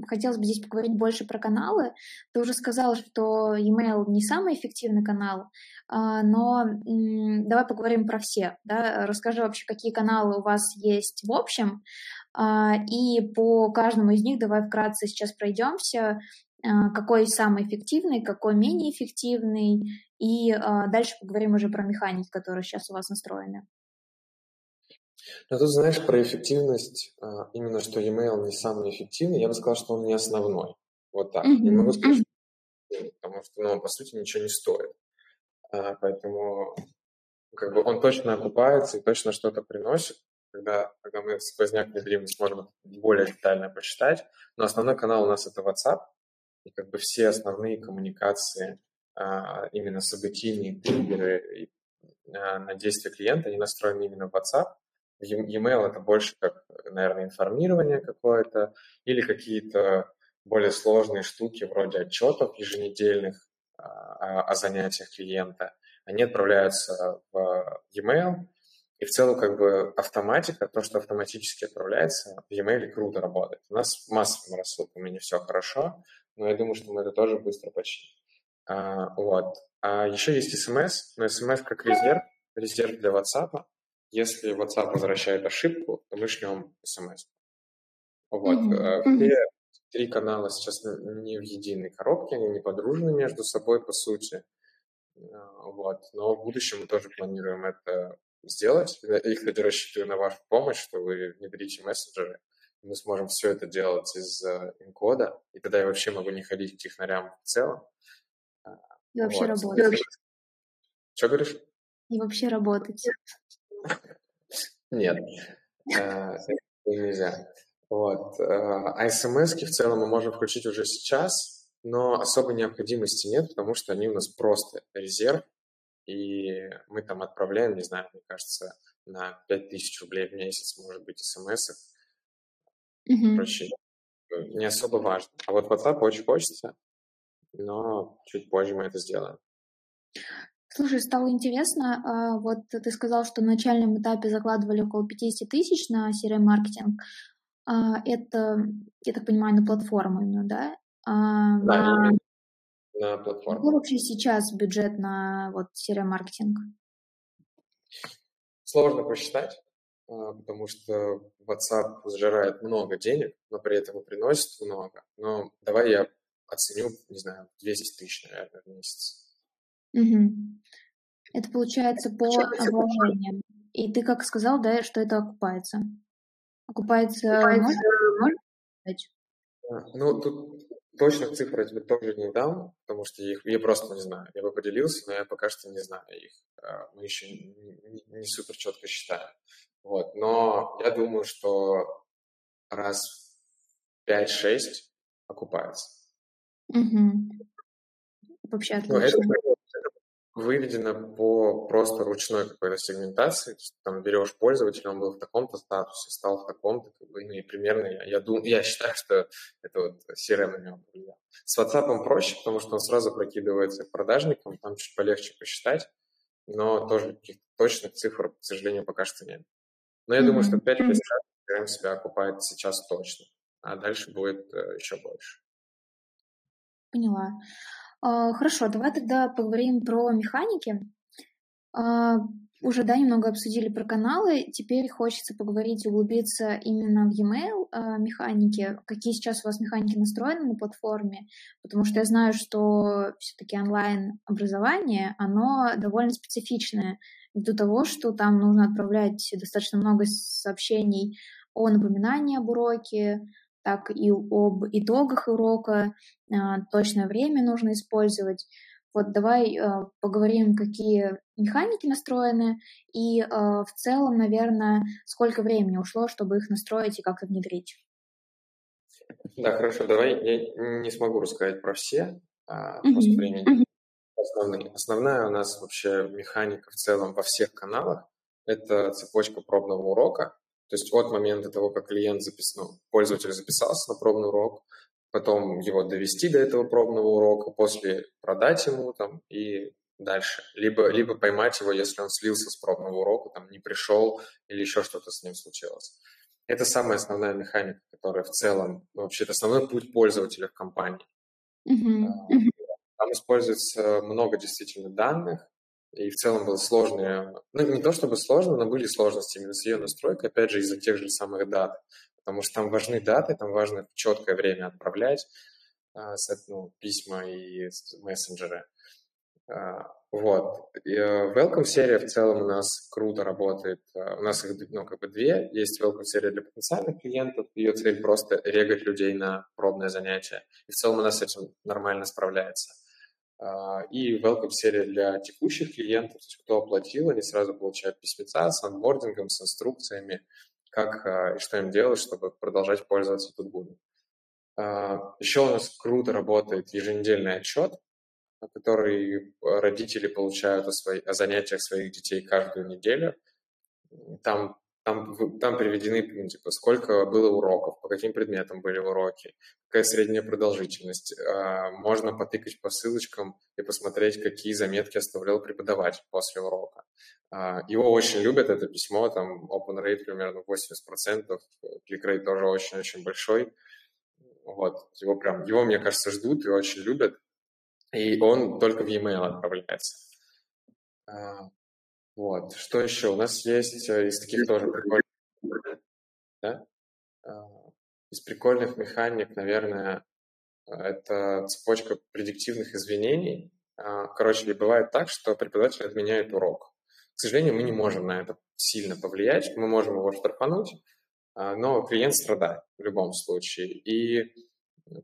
[0.09, 1.92] хотелось бы здесь поговорить больше про каналы.
[2.33, 5.44] Ты уже сказала, что email не самый эффективный канал,
[5.87, 8.57] а, но давай поговорим про все.
[8.64, 9.07] Да?
[9.07, 11.83] Расскажи вообще, какие каналы у вас есть в общем,
[12.35, 16.18] а, и по каждому из них давай вкратце сейчас пройдемся,
[16.64, 19.83] а, какой самый эффективный, какой менее эффективный,
[20.18, 20.53] и
[20.90, 23.66] дальше поговорим уже про механики, которые сейчас у вас настроены.
[25.51, 29.77] Ну, тут, знаешь, про эффективность, а, именно что e-mail не самый эффективный, я бы сказал,
[29.77, 30.75] что он не основной.
[31.13, 31.45] Вот так.
[31.45, 31.61] Mm-hmm.
[31.61, 34.93] Не могу сказать, что потому что ну, он, по сути, ничего не стоит.
[35.71, 36.75] А, поэтому
[37.55, 40.17] как бы он точно окупается и точно что-то приносит.
[40.51, 44.25] Когда, когда мы сквозняк внедрим, сможем более детально посчитать.
[44.57, 46.01] Но основной канал у нас это WhatsApp.
[46.65, 48.79] И как бы все основные коммуникации
[49.15, 51.71] а, именно событийные триггеры
[52.27, 54.75] на действие клиента, они настроены именно в WhatsApp.
[55.25, 58.73] E-mail это больше как, наверное, информирование какое-то
[59.05, 60.13] или какие-то
[60.45, 63.37] более сложные штуки вроде отчетов еженедельных
[63.77, 65.75] о, а, о занятиях клиента.
[66.05, 68.49] они отправляются в e-mail,
[68.99, 73.63] и в целом как бы автоматика, то, что автоматически отправляется, в e-mail круто работает.
[73.69, 76.03] У нас массовыми рассылками не все хорошо,
[76.37, 78.15] но я думаю, что мы это тоже быстро починим.
[78.67, 79.55] А, вот.
[79.81, 82.23] А еще есть смс, но смс как резерв,
[82.55, 83.65] резерв для WhatsApp.
[84.12, 87.27] Если WhatsApp возвращает ошибку, то мы шлем смс.
[88.31, 88.59] Вот.
[88.59, 89.18] Mm-hmm.
[89.18, 89.37] Все
[89.90, 94.42] три канала сейчас не в единой коробке, они не подружены между собой, по сути.
[95.16, 96.01] А, вот.
[96.12, 98.98] Но в будущем мы тоже планируем это сделать.
[99.03, 102.38] Я, кстати, рассчитываю на вашу помощь, что вы внедрите мессенджеры.
[102.83, 104.42] Мы сможем все это делать из
[104.81, 107.81] инкода, и тогда я вообще могу не ходить к технарям в целом.
[109.14, 109.48] И вообще вот.
[109.48, 110.01] работать.
[111.14, 111.57] Что говоришь?
[112.09, 113.05] И вообще работать.
[114.90, 115.16] Нет,
[115.97, 116.37] э,
[116.85, 117.49] нельзя.
[117.88, 118.38] Вот.
[118.40, 123.75] Э, а смс в целом мы можем включить уже сейчас, но особой необходимости нет, потому
[123.75, 125.42] что они у нас просто резерв,
[126.07, 128.75] и мы там отправляем, не знаю, мне кажется,
[129.07, 131.71] на 5000 рублей в месяц, может быть, смс.
[133.11, 133.35] Mm-hmm.
[133.35, 133.68] Короче,
[134.55, 135.33] не особо важно.
[135.47, 136.75] А вот WhatsApp очень хочется,
[137.53, 139.38] но чуть позже мы это сделаем.
[140.75, 145.91] Слушай, стало интересно, а, вот ты сказал, что на начальном этапе закладывали около 50 тысяч
[145.91, 147.03] на CRM-маркетинг.
[147.67, 148.57] А, это,
[149.05, 150.77] я так понимаю, на платформу именно, да?
[151.05, 152.11] А, да, на,
[152.95, 153.59] на платформу.
[153.61, 156.57] Какой вообще сейчас бюджет на вот CRM-маркетинг?
[158.65, 159.63] Сложно посчитать,
[160.07, 165.03] потому что WhatsApp сжирает много денег, но при этом и приносит много.
[165.19, 166.09] Но давай я
[166.47, 169.22] оценю, не знаю, 200 тысяч, наверное, в месяц.
[169.92, 170.33] Угу.
[171.35, 173.42] Это получается по вложениям.
[173.72, 175.78] И ты как сказал, да, что это окупается?
[176.66, 177.78] Окупается, окупается
[178.20, 178.38] можно?
[179.70, 183.94] А, ну, тут точных цифр я тебе тоже не дам, потому что их я просто
[183.94, 184.28] не знаю.
[184.35, 186.33] Я бы поделился, но я пока что не знаю их.
[186.62, 189.35] А, мы еще не, не супер четко считаем.
[189.83, 190.14] Вот.
[190.14, 192.05] Но я думаю, что
[192.68, 193.00] раз
[194.09, 194.59] 5-6
[195.28, 195.98] окупается.
[196.68, 197.12] Угу.
[198.50, 198.98] Вообще отлично.
[198.98, 199.52] Ну, это,
[200.35, 203.53] выведено по просто ручной какой-то сегментации.
[203.53, 207.25] То есть, там берешь пользователя, он был в таком-то статусе, стал в таком-то, как бы,
[207.25, 209.29] ну и примерно я, я, дум, я считаю, что
[209.62, 211.18] это вот CRM на него повлияло.
[211.45, 215.88] С WhatsApp проще, потому что он сразу прокидывается продажникам, там чуть полегче посчитать,
[216.47, 219.42] но тоже каких-то точных цифр, к сожалению, пока что нет.
[220.07, 220.27] Но я mm-hmm.
[220.27, 220.99] думаю, что 5-6 раз
[221.51, 223.27] CRM себя окупает сейчас точно,
[223.61, 225.40] а дальше будет э, еще больше.
[226.90, 227.29] Поняла.
[228.03, 230.81] А, хорошо, давай тогда поговорим про механики.
[231.73, 232.19] А,
[232.61, 234.51] уже, да, немного обсудили про каналы.
[234.53, 238.77] Теперь хочется поговорить, углубиться именно в e-mail а, механики.
[238.87, 241.29] Какие сейчас у вас механики настроены на платформе?
[241.62, 246.99] Потому что я знаю, что все-таки онлайн-образование, оно довольно специфичное.
[247.35, 251.19] Ввиду того, что там нужно отправлять достаточно много сообщений
[251.55, 253.21] о напоминании об уроке,
[253.62, 255.94] так и об итогах урока,
[256.33, 258.46] а, точное время нужно использовать.
[258.94, 262.59] Вот давай а, поговорим, какие механики настроены,
[262.92, 267.77] и а, в целом, наверное, сколько времени ушло, чтобы их настроить и как-то внедрить.
[269.37, 273.64] Да, хорошо, давай я не смогу рассказать про все, а просто времени
[274.16, 274.70] основные.
[274.72, 278.09] Основная у нас вообще механика в целом во всех каналах–
[278.46, 280.37] это цепочка пробного урока,
[280.73, 282.57] то есть от момента того, как клиент запис...
[282.57, 284.65] ну, пользователь записался на пробный урок,
[285.11, 290.43] потом его довести до этого пробного урока, после продать ему там и дальше.
[290.55, 294.83] Либо, либо поймать его, если он слился с пробного урока, там не пришел или еще
[294.83, 296.01] что-то с ним случилось.
[296.47, 301.07] Это самая основная механика, которая в целом, ну, вообще, это основной путь пользователя в компании.
[301.69, 302.49] Mm-hmm.
[302.97, 305.47] Там используется много действительно данных,
[305.92, 309.64] и в целом было сложно, ну не то чтобы сложно, но были сложности именно с
[309.66, 311.81] ее настройкой, опять же из-за тех же самых дат,
[312.18, 315.26] потому что там важны даты, там важно четкое время отправлять
[315.94, 316.14] а,
[316.48, 317.68] ну, письма и
[318.00, 318.64] мессенджеры.
[319.48, 320.70] А, вот.
[320.85, 323.81] И, uh, welcome серия в целом у нас круто работает.
[323.94, 325.48] У нас их ну, как бы две.
[325.52, 327.46] Есть welcome серия для потенциальных клиентов.
[327.55, 330.44] Ее цель просто регать людей на пробное занятие.
[330.68, 332.72] И в целом у нас с этим нормально справляется.
[333.44, 338.48] А, и welcome серия для текущих клиентов, то есть кто оплатил, они сразу получают письмеца
[338.48, 340.24] с анбордингом, с инструкциями,
[340.70, 343.76] как а, и что им делать, чтобы продолжать пользоваться Тутбуном.
[344.57, 347.72] А, Еще у нас круто работает еженедельный отчет,
[348.55, 353.16] который родители получают о, своих, о занятиях своих детей каждую неделю.
[354.22, 359.35] Там там, там приведены, ну, типа, сколько было уроков, по каким предметам были уроки,
[359.68, 361.14] какая средняя продолжительность.
[361.21, 366.83] А, можно потыкать по ссылочкам и посмотреть, какие заметки оставлял преподаватель после урока.
[367.31, 371.38] А, его очень любят, это письмо, там open rate примерно 80%,
[371.88, 373.53] click rate тоже очень-очень большой.
[374.45, 377.14] Вот, его прям, его, мне кажется, ждут и очень любят.
[377.92, 380.09] И он только в e-mail отправляется.
[382.16, 382.53] Вот.
[382.55, 383.09] Что еще?
[383.09, 385.81] У нас есть э, из таких тоже прикольных,
[386.42, 386.66] да?
[387.25, 387.48] А,
[388.11, 390.05] из прикольных механик, наверное,
[390.66, 393.51] это цепочка предиктивных извинений.
[393.77, 396.75] А, короче, бывает так, что преподаватель отменяет урок.
[397.14, 400.72] К сожалению, мы не можем на это сильно повлиять, мы можем его штрафануть,
[401.35, 403.68] а, но клиент страдает в любом случае.
[403.68, 404.48] И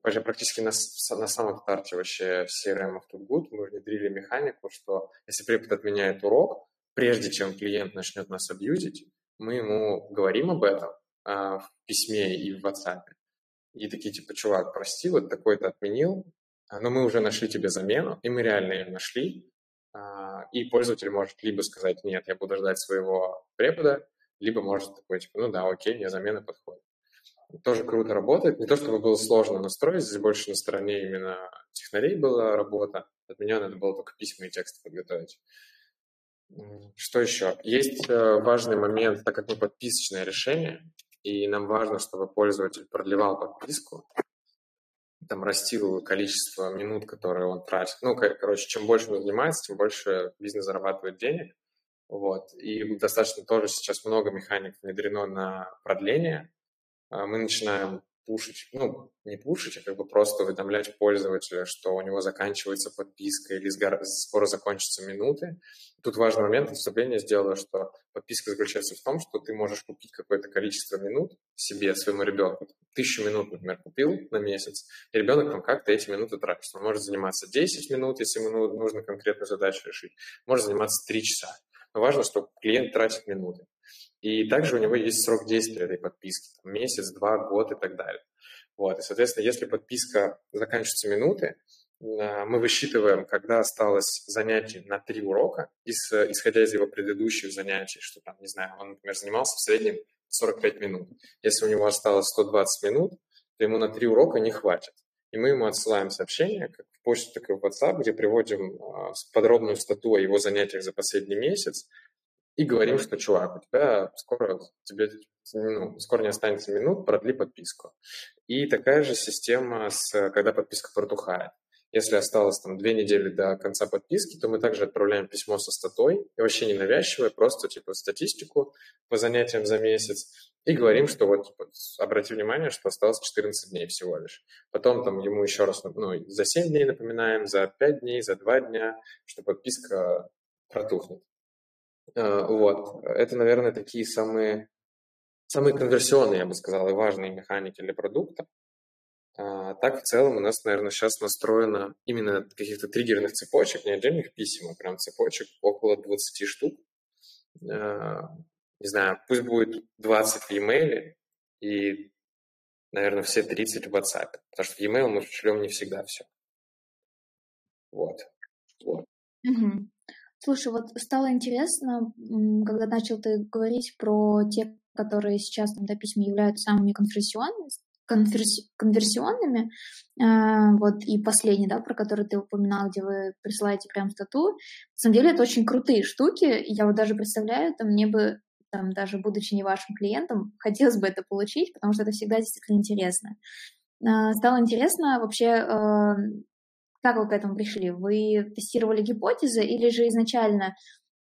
[0.03, 0.73] практически на,
[1.17, 6.23] на самом старте вообще в CRM of Good мы внедрили механику, что если препод отменяет
[6.23, 6.69] урок,
[6.99, 9.07] прежде чем клиент начнет нас абьюзить,
[9.39, 10.91] мы ему говорим об этом
[11.23, 13.03] а, в письме и в WhatsApp.
[13.75, 16.25] И такие типа, чувак, прости, вот такой-то отменил,
[16.69, 19.49] а, но мы уже нашли тебе замену, и мы реально ее нашли.
[19.93, 24.05] А, и пользователь может либо сказать, нет, я буду ждать своего препода,
[24.41, 26.83] либо может такой, типа, ну да, окей, мне замена подходит.
[27.63, 28.59] Тоже круто работает.
[28.59, 33.09] Не то, чтобы было сложно настроить, здесь больше на стороне именно технарей была работа.
[33.29, 35.39] От меня надо было только письма и тексты подготовить.
[36.97, 37.59] Что еще?
[37.63, 40.83] Есть э, важный момент, так как мы подписочное решение,
[41.23, 44.09] и нам важно, чтобы пользователь продлевал подписку,
[45.29, 47.97] там растил количество минут, которые он тратит.
[48.03, 51.55] Ну, короче, чем больше он занимается, тем больше бизнес зарабатывает денег.
[52.09, 52.55] Вот.
[52.55, 56.51] И достаточно тоже сейчас много механик внедрено на продление.
[57.11, 62.03] А мы начинаем пушить, ну, не пушить, а как бы просто уведомлять пользователя, что у
[62.03, 63.71] него заканчивается подписка или
[64.05, 65.59] скоро закончатся минуты.
[66.03, 70.51] Тут важный момент, вступление сделала, что подписка заключается в том, что ты можешь купить какое-то
[70.51, 72.69] количество минут себе, своему ребенку.
[72.95, 76.69] Тысячу минут, например, купил на месяц, и ребенок там как-то эти минуты тратит.
[76.75, 80.13] Он может заниматься 10 минут, если ему нужно конкретную задачу решить,
[80.47, 81.57] может заниматься 3 часа.
[81.95, 83.65] Но важно, чтобы клиент тратит минуты.
[84.21, 87.97] И также у него есть срок действия этой подписки, там, месяц, два, год и так
[87.97, 88.23] далее.
[88.77, 88.99] Вот.
[88.99, 91.57] И, соответственно, если подписка заканчивается минуты,
[92.01, 98.21] а, мы высчитываем, когда осталось занятий на три урока, исходя из его предыдущих занятий, что
[98.21, 99.97] там, не знаю, он, например, занимался в среднем
[100.29, 101.09] 45 минут.
[101.43, 103.13] Если у него осталось 120 минут,
[103.57, 104.95] то ему на три урока не хватит.
[105.31, 109.13] И мы ему отсылаем сообщение, как в почту, так и в WhatsApp, где приводим а,
[109.33, 111.87] подробную статью о его занятиях за последний месяц,
[112.59, 115.09] и говорим, что, чувак, у тебя скоро, тебе,
[115.55, 117.93] ну, скоро не останется минут, продли подписку.
[118.49, 121.53] И такая же система, с, когда подписка протухает.
[121.93, 126.17] Если осталось там две недели до конца подписки, то мы также отправляем письмо со статой,
[126.37, 128.75] и вообще ненавязчивое, просто типа статистику
[129.09, 133.87] по занятиям за месяц, и говорим, что вот типа, обрати внимание, что осталось 14 дней
[133.87, 134.45] всего лишь.
[134.73, 138.61] Потом там ему еще раз, ну, за 7 дней напоминаем, за 5 дней, за 2
[138.63, 140.29] дня, что подписка
[140.69, 141.23] протухнет.
[142.15, 143.05] А, вот.
[143.05, 144.69] Это, наверное, такие самые,
[145.47, 148.47] самые конверсионные, я бы сказал, и важные механики для продукта.
[149.37, 154.35] А, так, в целом, у нас, наверное, сейчас настроено именно каких-то триггерных цепочек, не отдельных
[154.35, 156.75] писем, а прям цепочек около 20 штук.
[157.71, 158.29] А,
[158.81, 161.15] не знаю, пусть будет 20 в e-mail
[161.61, 162.13] и,
[162.93, 166.25] наверное, все 30 в WhatsApp, потому что в e-mail мы шлем не всегда все.
[167.91, 168.21] Вот.
[168.85, 169.05] вот.
[169.45, 169.89] Угу.
[170.41, 172.13] Слушай, вот стало интересно,
[172.65, 177.69] когда начал ты говорить про те, которые сейчас там, да, письма являются самыми конверсионными,
[178.07, 179.71] конверси, конверсионными,
[180.21, 184.57] э, вот и последний, да, про который ты упоминал, где вы присылаете прям стату, на
[184.97, 189.19] самом деле это очень крутые штуки, я вот даже представляю, там мне бы там, даже
[189.19, 193.37] будучи не вашим клиентом, хотелось бы это получить, потому что это всегда действительно интересно.
[194.03, 196.15] Э, стало интересно вообще, э,
[197.03, 197.91] как вы к этому пришли?
[197.91, 200.75] Вы тестировали гипотезы или же изначально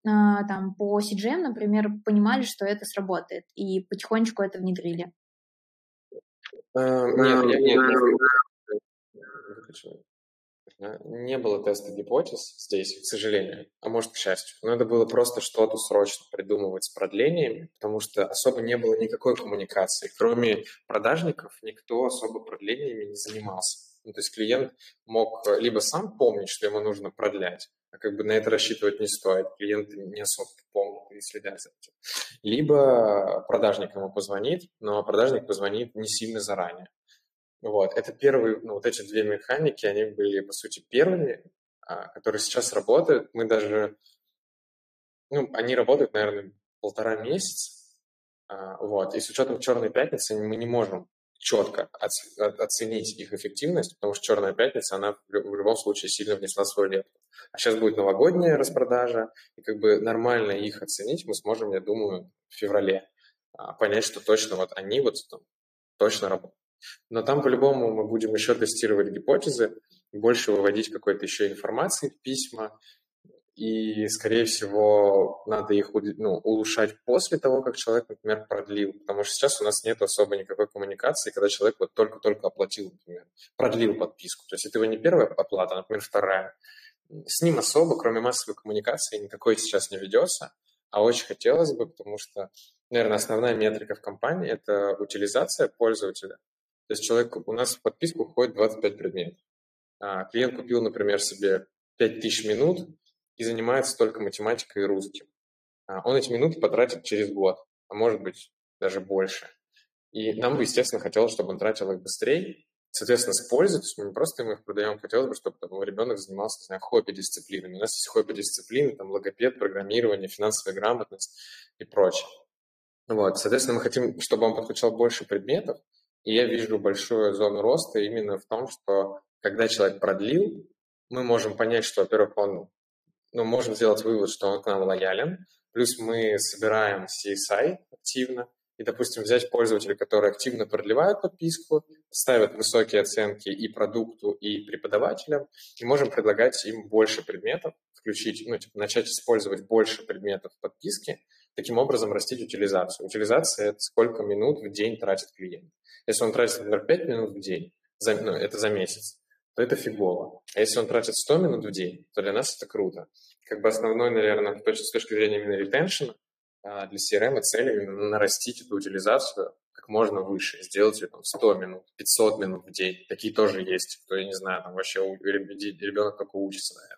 [0.07, 5.12] а, там по CGM, например, понимали, что это сработает и потихонечку это внедрили?
[6.75, 7.77] А, нет, нет, нет,
[10.79, 14.57] не было теста гипотез здесь, к сожалению, а может, к счастью.
[14.62, 19.37] Но это было просто что-то срочно придумывать с продлениями, потому что особо не было никакой
[19.37, 20.11] коммуникации.
[20.19, 23.96] Кроме продажников, никто особо продлениями не занимался.
[24.07, 24.73] Ну, то есть клиент
[25.05, 29.01] мог э, либо сам помнить, что ему нужно продлять, а как бы на это рассчитывать
[29.01, 29.49] не стоит.
[29.59, 31.92] Клиент не особо помнит и следят за этим.
[32.45, 36.88] Либо продажник ему позвонит, но продажник позвонит не сильно заранее.
[37.62, 41.42] Вот, это первые, ну, вот эти две механики, они были, по сути, первыми,
[41.81, 43.31] а, которые сейчас работают.
[43.33, 43.97] Мы даже,
[45.31, 47.73] ну, они работают, наверное, полтора месяца,
[48.49, 49.16] А, вот.
[49.16, 54.53] И с учетом «Черной пятницы» мы не можем четко оценить их эффективность, потому что «Черная
[54.53, 57.20] пятница», она в любом случае сильно внесла свою лепту.
[57.53, 62.31] А сейчас будет новогодняя распродажа, и как бы нормально их оценить мы сможем, я думаю,
[62.49, 63.09] в феврале.
[63.53, 65.40] А, понять, что точно вот они вот там,
[65.99, 66.59] точно работают.
[67.09, 69.77] Но там по-любому мы будем еще тестировать гипотезы,
[70.12, 72.79] больше выводить какой-то еще информации в письма,
[73.57, 78.92] и, скорее всего, надо их ну, улучшать после того, как человек, например, продлил.
[78.92, 83.27] Потому что сейчас у нас нет особо никакой коммуникации, когда человек вот только-только оплатил, например,
[83.57, 84.45] продлил подписку.
[84.47, 86.55] То есть это его не первая оплата, а, например, вторая.
[87.27, 90.53] С ним особо, кроме массовой коммуникации, никакой сейчас не ведется,
[90.90, 92.51] а очень хотелось бы, потому что,
[92.90, 96.37] наверное, основная метрика в компании– это утилизация пользователя.
[96.88, 99.38] То есть человек, у нас в подписку входит 25 предметов.
[99.99, 102.88] А клиент купил, например, себе 5000 минут,
[103.37, 105.27] и занимается только математикой и русским.
[105.87, 109.49] А он эти минуты потратит через год, а может быть даже больше.
[110.12, 113.99] И нам бы, естественно, хотелось, чтобы он тратил их быстрее, соответственно, с пользой, то есть
[113.99, 117.77] мы не просто ему их продаем, хотелось бы, чтобы там, ребенок занимался, не знаю, хобби-дисциплинами.
[117.77, 121.38] У нас есть хобби-дисциплины, там, логопед, программирование, финансовая грамотность
[121.79, 122.29] и прочее.
[123.09, 125.79] Вот, соответственно, мы хотим, чтобы он подключал больше предметов,
[126.25, 130.66] и я вижу большую зону роста именно в том, что когда человек продлил,
[131.09, 132.68] мы можем понять, что, во-первых, он
[133.33, 135.47] ну, можем сделать вывод, что он к нам лоялен.
[135.73, 138.49] Плюс мы собираем CSI активно.
[138.79, 145.49] И, допустим, взять пользователей, которые активно продлевают подписку, ставят высокие оценки и продукту, и преподавателям,
[145.81, 151.21] и можем предлагать им больше предметов, включить, ну, типа, начать использовать больше предметов в подписке,
[151.55, 153.07] таким образом растить утилизацию.
[153.07, 155.73] Утилизация– это сколько минут в день тратит клиент.
[156.07, 159.19] Если он тратит, например, 5 минут в день, за, ну, это за месяц,
[159.57, 160.42] то это фигово.
[160.55, 163.09] А если он тратит 100 минут в день, то для нас это круто.
[163.47, 166.14] Как бы основной, наверное, с точки зрения именно ретеншена,
[166.62, 171.85] для CRM цель именно нарастить эту утилизацию как можно выше, сделать ее там 100 минут,
[171.97, 173.07] 500 минут в день.
[173.09, 176.97] Такие тоже есть, кто, я не знаю, там вообще ребенок только учится, наверное.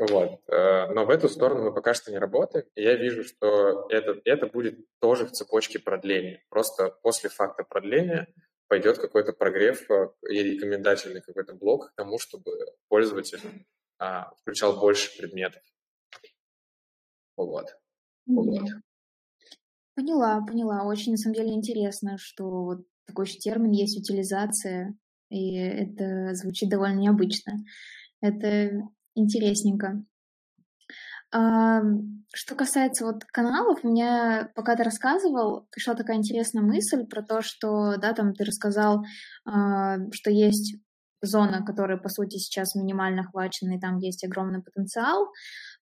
[0.00, 0.40] Вот.
[0.48, 2.66] Э, но в эту сторону мы пока что не работаем.
[2.74, 6.42] И я вижу, что это, это будет тоже в цепочке продления.
[6.48, 8.28] Просто после факта продления
[8.70, 12.52] пойдет какой-то прогрев э, и рекомендательный какой-то блок к тому, чтобы
[12.86, 13.40] пользователь
[13.98, 15.60] а, включал больше предметов.
[17.36, 17.66] Вот.
[18.26, 18.68] вот.
[19.96, 20.84] Поняла, поняла.
[20.84, 24.96] Очень, на самом деле, интересно, что вот такой же термин есть утилизация,
[25.30, 27.54] и это звучит довольно необычно.
[28.20, 28.70] Это
[29.16, 30.04] интересненько.
[31.32, 37.96] Что касается вот каналов, мне, пока ты рассказывал, пришла такая интересная мысль про то, что,
[37.96, 39.04] да, там ты рассказал,
[39.44, 40.76] а, что есть
[41.22, 45.28] зона, которая, по сути, сейчас минимально охвачена, и там есть огромный потенциал.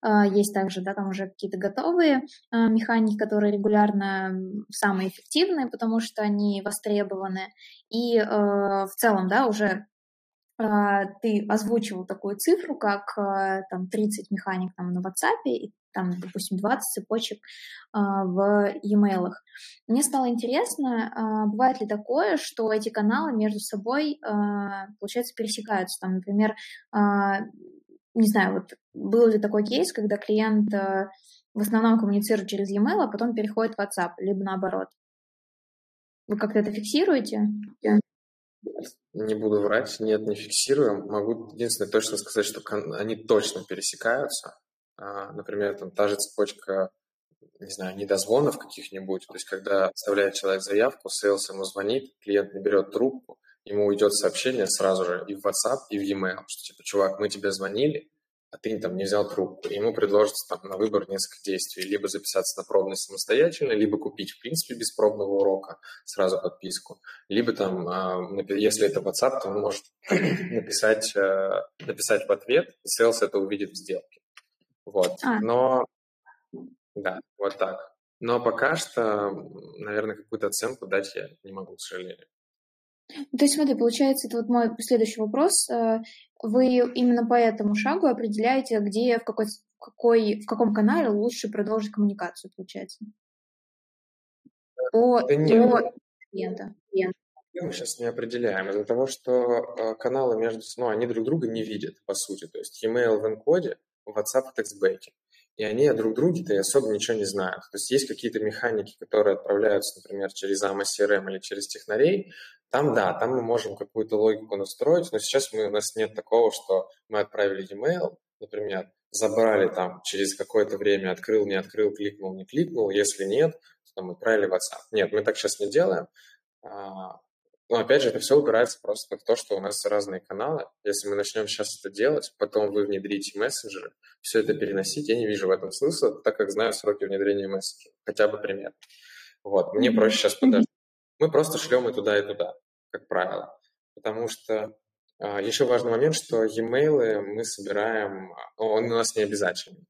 [0.00, 4.32] А, есть также, да, там уже какие-то готовые а, механики, которые регулярно
[4.70, 7.52] самые эффективные, потому что они востребованы.
[7.90, 9.86] И в целом, да, уже
[10.58, 16.58] ты озвучивал такую цифру, как а, там 30 механик там, на WhatsApp и там, допустим,
[16.58, 17.38] 20 цепочек
[17.92, 19.30] а, в e-mail.
[19.86, 24.20] Мне стало интересно, бывает ли такое, что эти каналы между собой,
[25.00, 25.98] получается, пересекаются.
[26.00, 26.54] Там, например,
[26.92, 33.08] не знаю, вот был ли такой кейс, когда клиент в основном коммуницирует через e-mail, а
[33.08, 34.88] потом переходит в WhatsApp, либо наоборот.
[36.26, 37.48] Вы как-то это фиксируете?
[39.12, 41.06] Не буду врать, нет, не фиксируем.
[41.06, 42.62] Могу единственное точно сказать, что
[42.96, 44.56] они точно пересекаются.
[44.96, 46.90] А, например, там та же цепочка,
[47.60, 49.26] не знаю, недозвонов каких-нибудь.
[49.26, 54.12] То есть, когда оставляет человек заявку, sales ему звонит, клиент не берет трубку, ему уйдет
[54.14, 58.08] сообщение сразу же и в WhatsApp, и в e-mail, что типа, чувак, мы тебе звонили,
[58.50, 59.68] а ты там не взял трубку.
[59.68, 61.84] Ему предложится там на выбор несколько действий.
[61.84, 67.00] Либо записаться на пробный самостоятельно, либо купить, в принципе, без пробного урока сразу подписку.
[67.28, 71.50] Либо там, а, если это WhatsApp, то он может написать, э,
[71.86, 74.20] написать в ответ, и sales это увидит в сделке.
[74.86, 75.18] Вот.
[75.22, 75.40] А.
[75.40, 75.84] Но,
[76.94, 77.94] да, вот так.
[78.20, 79.30] Но пока что,
[79.78, 82.26] наверное, какую-то оценку дать я не могу, к сожалению.
[83.08, 85.68] То есть, смотри, получается, это вот мой следующий вопрос.
[86.42, 91.08] Э, вы именно по этому шагу определяете, где, в какой, в какой, в каком канале
[91.08, 93.04] лучше продолжить коммуникацию, получается?
[94.92, 95.92] По, да нет, по
[96.30, 96.74] клиента.
[97.60, 101.64] Мы сейчас не определяем из-за того, что э, каналы между ну, они друг друга не
[101.64, 102.46] видят, по сути.
[102.46, 105.12] То есть e-mail в энкоде, WhatsApp в текстбеке
[105.58, 107.62] и они друг друге-то и особо ничего не знают.
[107.72, 112.32] То есть есть какие-то механики, которые отправляются, например, через AMA CRM или через технарей,
[112.70, 116.52] там, да, там мы можем какую-то логику настроить, но сейчас мы, у нас нет такого,
[116.52, 122.44] что мы отправили e-mail, например, забрали там через какое-то время, открыл, не открыл, кликнул, не
[122.44, 122.90] кликнул.
[122.90, 124.82] Если нет, то потом отправили WhatsApp.
[124.92, 126.06] Нет, мы так сейчас не делаем.
[127.68, 130.66] А, но опять же, это все упирается просто в то, что у нас разные каналы.
[130.84, 135.26] Если мы начнем сейчас это делать, потом вы внедрите мессенджеры, все это переносить, я не
[135.26, 137.94] вижу в этом смысла, так как знаю сроки внедрения мессенджеров.
[138.04, 138.72] Хотя бы пример.
[139.44, 140.66] Вот, мне проще сейчас подождать.
[141.18, 142.54] Мы просто шлем и туда, и туда,
[142.90, 143.58] как правило.
[143.94, 144.76] Потому что
[145.18, 149.84] а, еще важный момент, что e-mail мы собираем, он у нас не обязательный.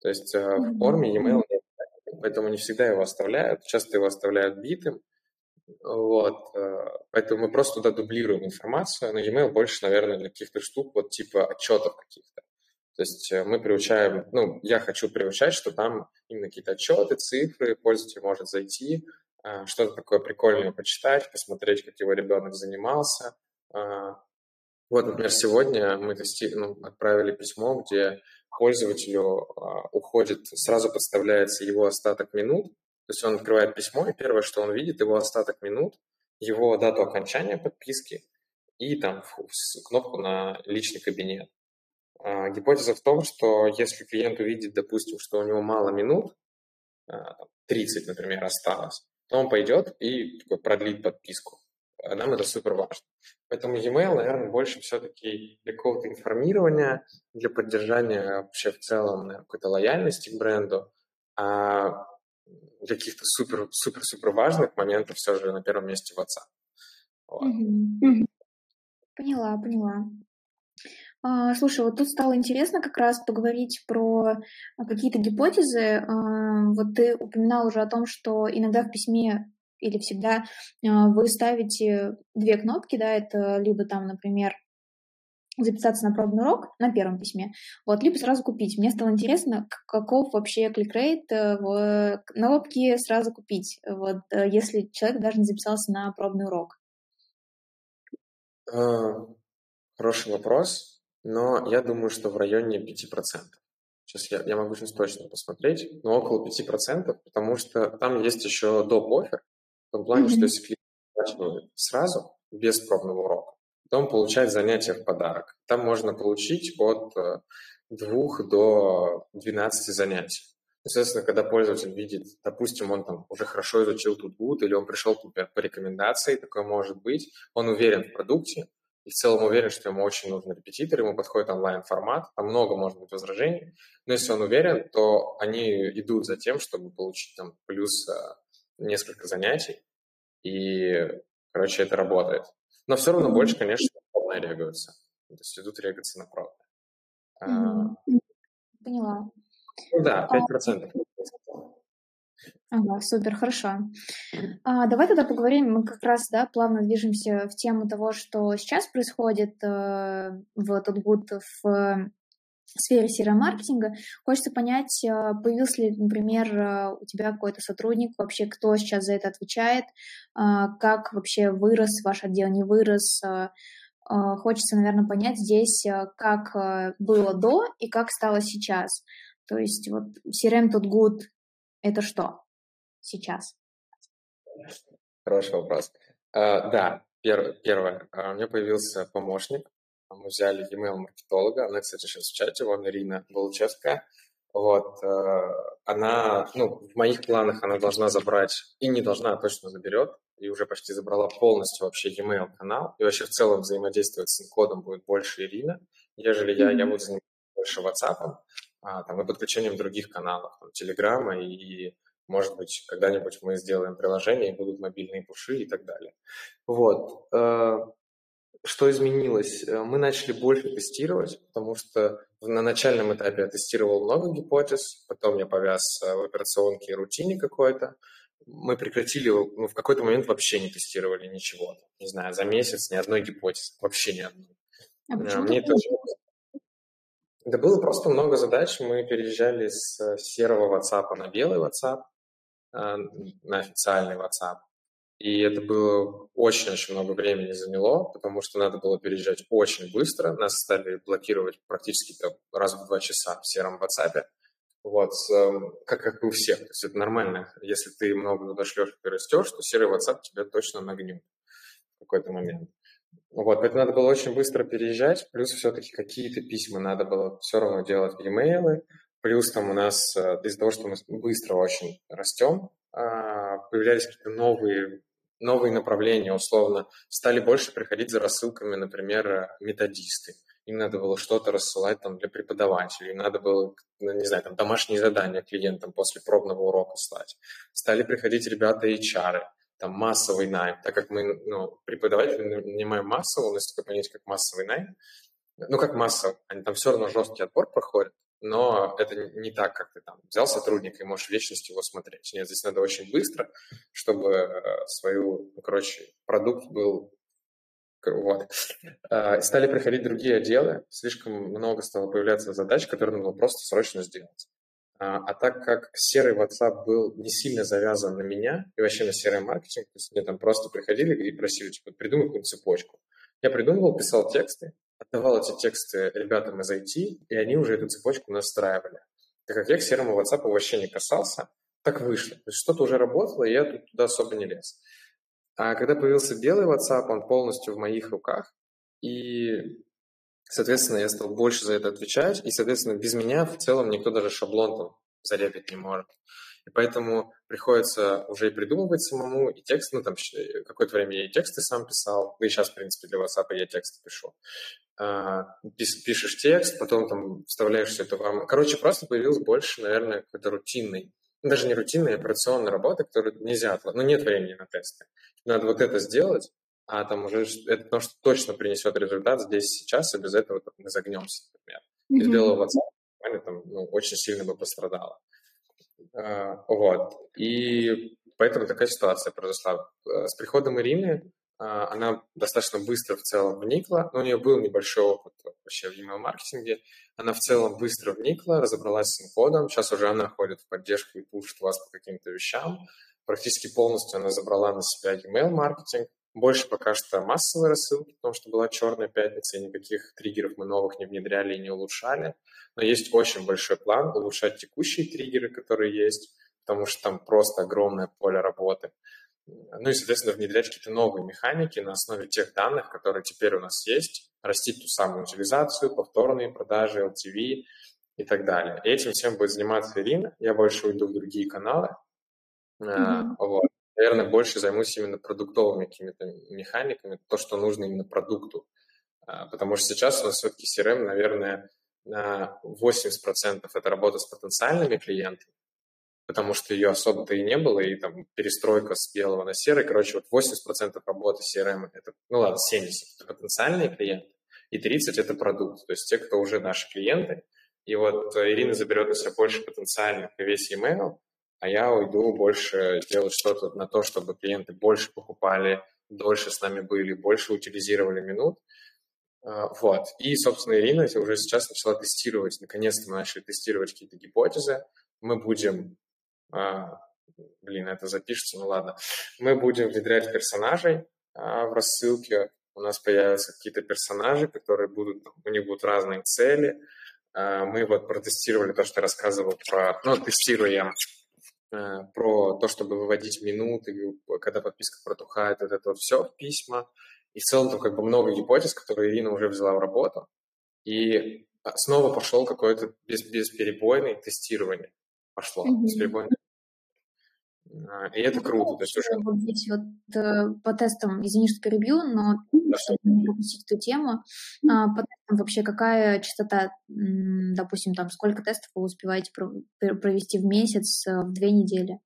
[0.00, 3.62] То есть а, в форме e-mail не обязательный, поэтому не всегда его оставляют.
[3.64, 5.02] Часто его оставляют битым,
[5.82, 10.94] вот, э, поэтому мы просто туда дублируем информацию, но e-mail больше, наверное, для каких-то штук,
[10.94, 12.42] вот типа отчетов каких-то.
[12.96, 17.76] То есть э, мы приучаем, ну, я хочу приучать, что там именно какие-то отчеты, цифры,
[17.76, 19.04] пользователь может зайти,
[19.44, 23.36] э, что-то такое прикольное почитать, посмотреть, как его ребенок занимался.
[24.90, 28.20] Вот, например, сегодня мы тести, ну, отправили письмо, где
[28.58, 29.48] пользователю
[29.92, 32.70] уходит, сразу подставляется его остаток минут,
[33.06, 35.98] то есть он открывает письмо, и первое, что он видит, его остаток минут,
[36.38, 38.24] его дату окончания подписки
[38.78, 39.22] и там
[39.88, 41.50] кнопку на личный кабинет.
[42.18, 46.36] А, гипотеза в том, что если клиент увидит, допустим, что у него мало минут,
[47.66, 51.58] 30, а, например, осталось, то он пойдет и такой, продлит подписку.
[52.02, 53.06] А нам это супер важно.
[53.48, 60.30] Поэтому e-mail, наверное, больше все-таки для какого-то информирования, для поддержания вообще в целом какой-то лояльности
[60.30, 60.92] к бренду.
[61.36, 62.06] А
[62.86, 66.48] каких-то супер, супер, супер важных моментов все же на первом месте WhatsApp.
[67.28, 67.42] Вот.
[69.14, 70.08] Поняла, поняла.
[71.22, 74.38] А, слушай, вот тут стало интересно как раз поговорить про
[74.76, 76.04] какие-то гипотезы.
[76.06, 80.44] А, вот ты упоминал уже о том, что иногда в письме или всегда
[80.84, 84.52] а, вы ставите две кнопки, да, это либо там, например,
[85.58, 87.52] записаться на пробный урок на первом письме,
[87.84, 88.78] вот, либо сразу купить.
[88.78, 95.20] Мне стало интересно, каков вообще кликрейт э, в кнопки сразу купить, вот, э, если человек
[95.20, 96.78] даже не записался на пробный урок.
[98.72, 99.26] А,
[99.96, 102.84] хороший вопрос, но я думаю, что в районе 5%.
[104.04, 108.86] Сейчас я, я могу сейчас точно посмотреть, но около 5%, потому что там есть еще
[108.86, 109.12] доп.
[109.12, 109.42] офер,
[109.88, 110.30] в том плане, mm-hmm.
[110.30, 113.51] что если клиент сразу, без пробного урока,
[113.92, 115.54] потом получать занятия в подарок.
[115.66, 117.12] Там можно получить от
[117.90, 120.44] 2 э, до 12 занятий.
[120.82, 125.14] Естественно, когда пользователь видит, допустим, он там уже хорошо изучил тут Good, или он пришел
[125.14, 128.68] по рекомендации, такое может быть, он уверен в продукте,
[129.04, 132.98] и в целом уверен, что ему очень нужен репетитор, ему подходит онлайн-формат, там много может
[132.98, 133.74] быть возражений,
[134.06, 138.12] но если он уверен, то они идут за тем, чтобы получить там плюс э,
[138.78, 139.82] несколько занятий,
[140.42, 141.10] и,
[141.52, 142.44] короче, это работает.
[142.86, 144.92] Но все равно больше, конечно, пробные регаются.
[145.28, 146.56] То есть идут регаться на пробные.
[147.42, 148.18] Mm-hmm.
[148.84, 149.30] Поняла.
[149.92, 150.92] Ну да, 5%.
[152.70, 153.80] Ага, супер, хорошо.
[154.64, 158.86] А, давай тогда поговорим, мы как раз, да, плавно движемся в тему того, что сейчас
[158.86, 162.10] происходит э, в Тутгут в в
[162.80, 163.94] сфере CRM-маркетинга.
[164.24, 165.08] Хочется понять, э,
[165.42, 170.40] появился ли, например, э, у тебя какой-то сотрудник, вообще кто сейчас за это отвечает, э,
[170.80, 173.22] как вообще вырос ваш отдел, не вырос.
[174.04, 179.04] Хочется, наверное, понять здесь, как было до и как стало сейчас.
[179.46, 181.20] То есть вот CRM тут good—
[181.82, 182.42] это что
[183.00, 183.54] сейчас?
[185.24, 185.92] Хороший вопрос.
[186.34, 188.08] Uh, да, пер, первое.
[188.12, 189.68] У меня появился помощник,
[190.14, 194.06] мы взяли email-маркетолога, она, кстати, сейчас в чате, вон Ирина Волчевская.
[194.52, 195.40] Вот, э,
[195.86, 200.50] она, ну, в моих планах она должна забрать, и не должна, а точно заберет, и
[200.50, 205.04] уже почти забрала полностью вообще e-mail канал, и вообще в целом взаимодействовать с кодом будет
[205.06, 205.80] больше Ирина,
[206.16, 208.36] ежели я, я буду заниматься больше WhatsApp,
[208.82, 211.96] а, там, и подключением других каналов, там, Телеграма и,
[212.26, 216.14] может быть, когда-нибудь мы сделаем приложение, и будут мобильные пуши и так далее.
[216.66, 217.28] Вот.
[218.64, 219.66] Что изменилось?
[219.66, 225.38] Э, мы начали больше тестировать, потому что на начальном этапе я тестировал много гипотез, потом
[225.38, 227.96] я повяз э, в операционке рутине какой-то.
[228.46, 231.76] Мы прекратили, ну, в какой-то момент вообще не тестировали ничего.
[231.98, 234.56] Не знаю, за месяц ни одной гипотезы, вообще ни одной.
[235.08, 235.74] А э, Мне это...
[237.44, 238.78] Да было просто много задач.
[238.78, 242.02] Мы переезжали с серого WhatsApp на белый WhatsApp,
[242.72, 244.58] на официальный WhatsApp.
[245.18, 250.32] И это было очень-очень много времени заняло, потому что надо было переезжать очень быстро.
[250.32, 252.14] Нас стали блокировать практически
[252.52, 254.24] раз в два часа в сером WhatsApp.
[254.82, 256.58] Вот, эм, как, как и у всех.
[256.58, 257.52] То есть это нормально.
[257.62, 261.22] Если ты много туда шлешь и растешь, то серый WhatsApp тебя точно нагнет
[261.96, 262.68] в какой-то момент.
[263.30, 267.82] Вот, поэтому надо было очень быстро переезжать, плюс все-таки какие-то письма надо было все равно
[267.82, 268.82] делать e-mail,
[269.20, 275.00] плюс там у нас э, из-за того, что мы быстро очень растем, появлялись какие-то новые,
[275.40, 276.86] новые направления, условно.
[277.08, 280.34] Стали больше приходить за рассылками, например, методисты.
[280.66, 285.00] Им надо было что-то рассылать там для преподавателей, надо было, ну, не знаю, там домашние
[285.00, 287.36] задания клиентам после пробного урока слать.
[287.72, 289.42] Стали приходить ребята HR,
[289.78, 294.22] там массовый найм, так как мы, ну, преподаватели нанимаем массово, у нас такое понятие, как
[294.24, 294.96] массовый найм,
[295.56, 298.12] ну, как масса, они там все равно жесткий отбор проходят,
[298.42, 302.30] но это не так, как ты там взял сотрудника и можешь вечность его смотреть.
[302.34, 303.50] Нет, здесь надо очень быстро,
[303.92, 307.12] чтобы э, свою, ну, короче, продукт был
[308.04, 308.48] вот.
[309.10, 314.48] А, стали приходить другие отделы, слишком много стало появляться задач, которые нужно просто срочно сделать.
[314.98, 319.12] А, а так как серый WhatsApp был не сильно завязан на меня и вообще на
[319.12, 322.98] серый маркетинг, то есть мне там просто приходили и просили, типа, придумай какую-нибудь цепочку.
[323.40, 324.72] Я придумывал, писал тексты,
[325.02, 329.00] отдавал эти тексты ребятам из IT, и они уже эту цепочку настраивали.
[329.46, 331.48] Так как я к серому WhatsApp вообще не касался,
[331.82, 332.36] так вышло.
[332.36, 334.80] То есть что-то уже работало, и я тут туда особо не лез.
[335.56, 338.54] А когда появился белый WhatsApp, он полностью в моих руках,
[339.00, 339.84] и,
[340.44, 344.30] соответственно, я стал больше за это отвечать, и, соответственно, без меня в целом никто даже
[344.30, 346.06] шаблон там зарепить не может.
[346.66, 350.14] И поэтому приходится уже и придумывать самому, и текст, ну, там,
[350.64, 353.66] какое-то время я и тексты сам писал, да и сейчас, в принципе, для WhatsApp я
[353.66, 354.32] тексты пишу.
[354.98, 360.50] А, пишешь текст, потом там вставляешь все это в Короче, просто появилось больше, наверное, какой-то
[360.50, 365.06] рутинной, ну, даже не рутинной, а операционной работы, которую нельзя, ну, нет времени на тесты.
[365.44, 366.52] Надо вот это сделать,
[366.86, 370.88] а там уже это то, что точно принесет результат здесь сейчас, и без этого мы
[370.90, 371.80] загнемся, например.
[371.80, 372.18] Mm-hmm.
[372.18, 375.18] Без белого WhatsApp там, ну, очень сильно бы пострадало.
[376.14, 377.14] А, вот.
[377.36, 379.88] И поэтому такая ситуация произошла.
[380.06, 384.60] Э, с приходом Ирины а, она достаточно быстро в целом вникла, но у нее был
[384.60, 386.78] небольшой опыт вообще в email-маркетинге.
[387.16, 389.68] Она в целом быстро вникла, разобралась с инкодом.
[389.68, 392.80] Сейчас уже она ходит в поддержку и пушит вас по каким-то вещам.
[393.26, 396.08] Практически полностью она забрала на себя email-маркетинг.
[396.34, 400.98] Больше пока что массовые рассылки, потому что была черная пятница, и никаких триггеров мы новых
[400.98, 402.34] не внедряли и не улучшали.
[402.74, 408.08] Но есть очень большой план улучшать текущие триггеры, которые есть, потому что там просто огромное
[408.18, 408.92] поле работы.
[409.46, 413.86] Ну и, соответственно, внедрять какие-то новые механики на основе тех данных, которые теперь у нас
[413.86, 417.64] есть, растить ту самую утилизацию, повторные продажи, LTV
[418.16, 418.80] и так далее.
[418.84, 420.34] И этим всем будет заниматься Ирина.
[420.38, 421.88] Я больше уйду в другие каналы.
[422.80, 423.34] Mm-hmm.
[423.38, 423.71] Вот.
[423.96, 428.66] Наверное, больше займусь именно продуктовыми какими-то механиками, то, что нужно именно продукту.
[429.26, 431.70] А, потому что сейчас у нас все-таки CRM, наверное,
[432.04, 435.52] на 80% это работа с потенциальными клиентами,
[436.26, 439.84] потому что ее особо-то и не было, и там перестройка с белого на серый.
[439.84, 442.88] Короче, вот 80% работы CRM– это, ну ладно, 70%–
[443.20, 444.28] это потенциальные клиенты,
[444.70, 447.42] и 30%– это продукт, то есть те, кто уже наши клиенты.
[447.84, 451.18] И вот э, Ирина заберет на себя больше потенциальных и весь email,
[451.62, 456.80] а я уйду больше делать что-то на то, чтобы клиенты больше покупали, дольше с нами
[456.80, 458.58] были, больше утилизировали минут.
[459.44, 460.08] А, вот.
[460.18, 464.84] И, собственно, Ирина уже сейчас начала тестировать, наконец-то мы начали тестировать какие-то гипотезы.
[465.20, 465.96] Мы будем
[466.50, 466.98] а,
[467.60, 468.96] блин, это запишется, ну ладно.
[469.38, 472.50] Мы будем внедрять персонажей а, в рассылке.
[472.74, 476.80] У нас появятся какие-то персонажи, которые будут, у них будут разные цели.
[477.34, 480.92] Мы вот протестировали то, что я рассказывал про, ну, тестируем
[481.72, 483.94] про то, чтобы выводить минуты,
[484.40, 486.88] когда подписка протухает, вот это вот все письма.
[487.32, 490.28] И в целом там как бы много гипотез, которые Ирина уже взяла в работу.
[490.84, 491.46] И
[491.76, 494.92] снова пошел какое-то без, бесперебойное тестирование.
[495.34, 495.82] Пошло mm-hmm.
[495.82, 496.41] бесперебойное а,
[498.14, 498.78] и это круто.
[498.78, 499.08] То есть уже...
[499.22, 502.76] Вот здесь вот э, по тестам, извини, что перебью, но да.
[502.78, 504.22] чтобы не пропустить эту тему,
[504.68, 509.30] а, по тестам вообще какая частота, допустим, там сколько тестов вы успеваете
[509.78, 511.98] провести в месяц, э, в две недели?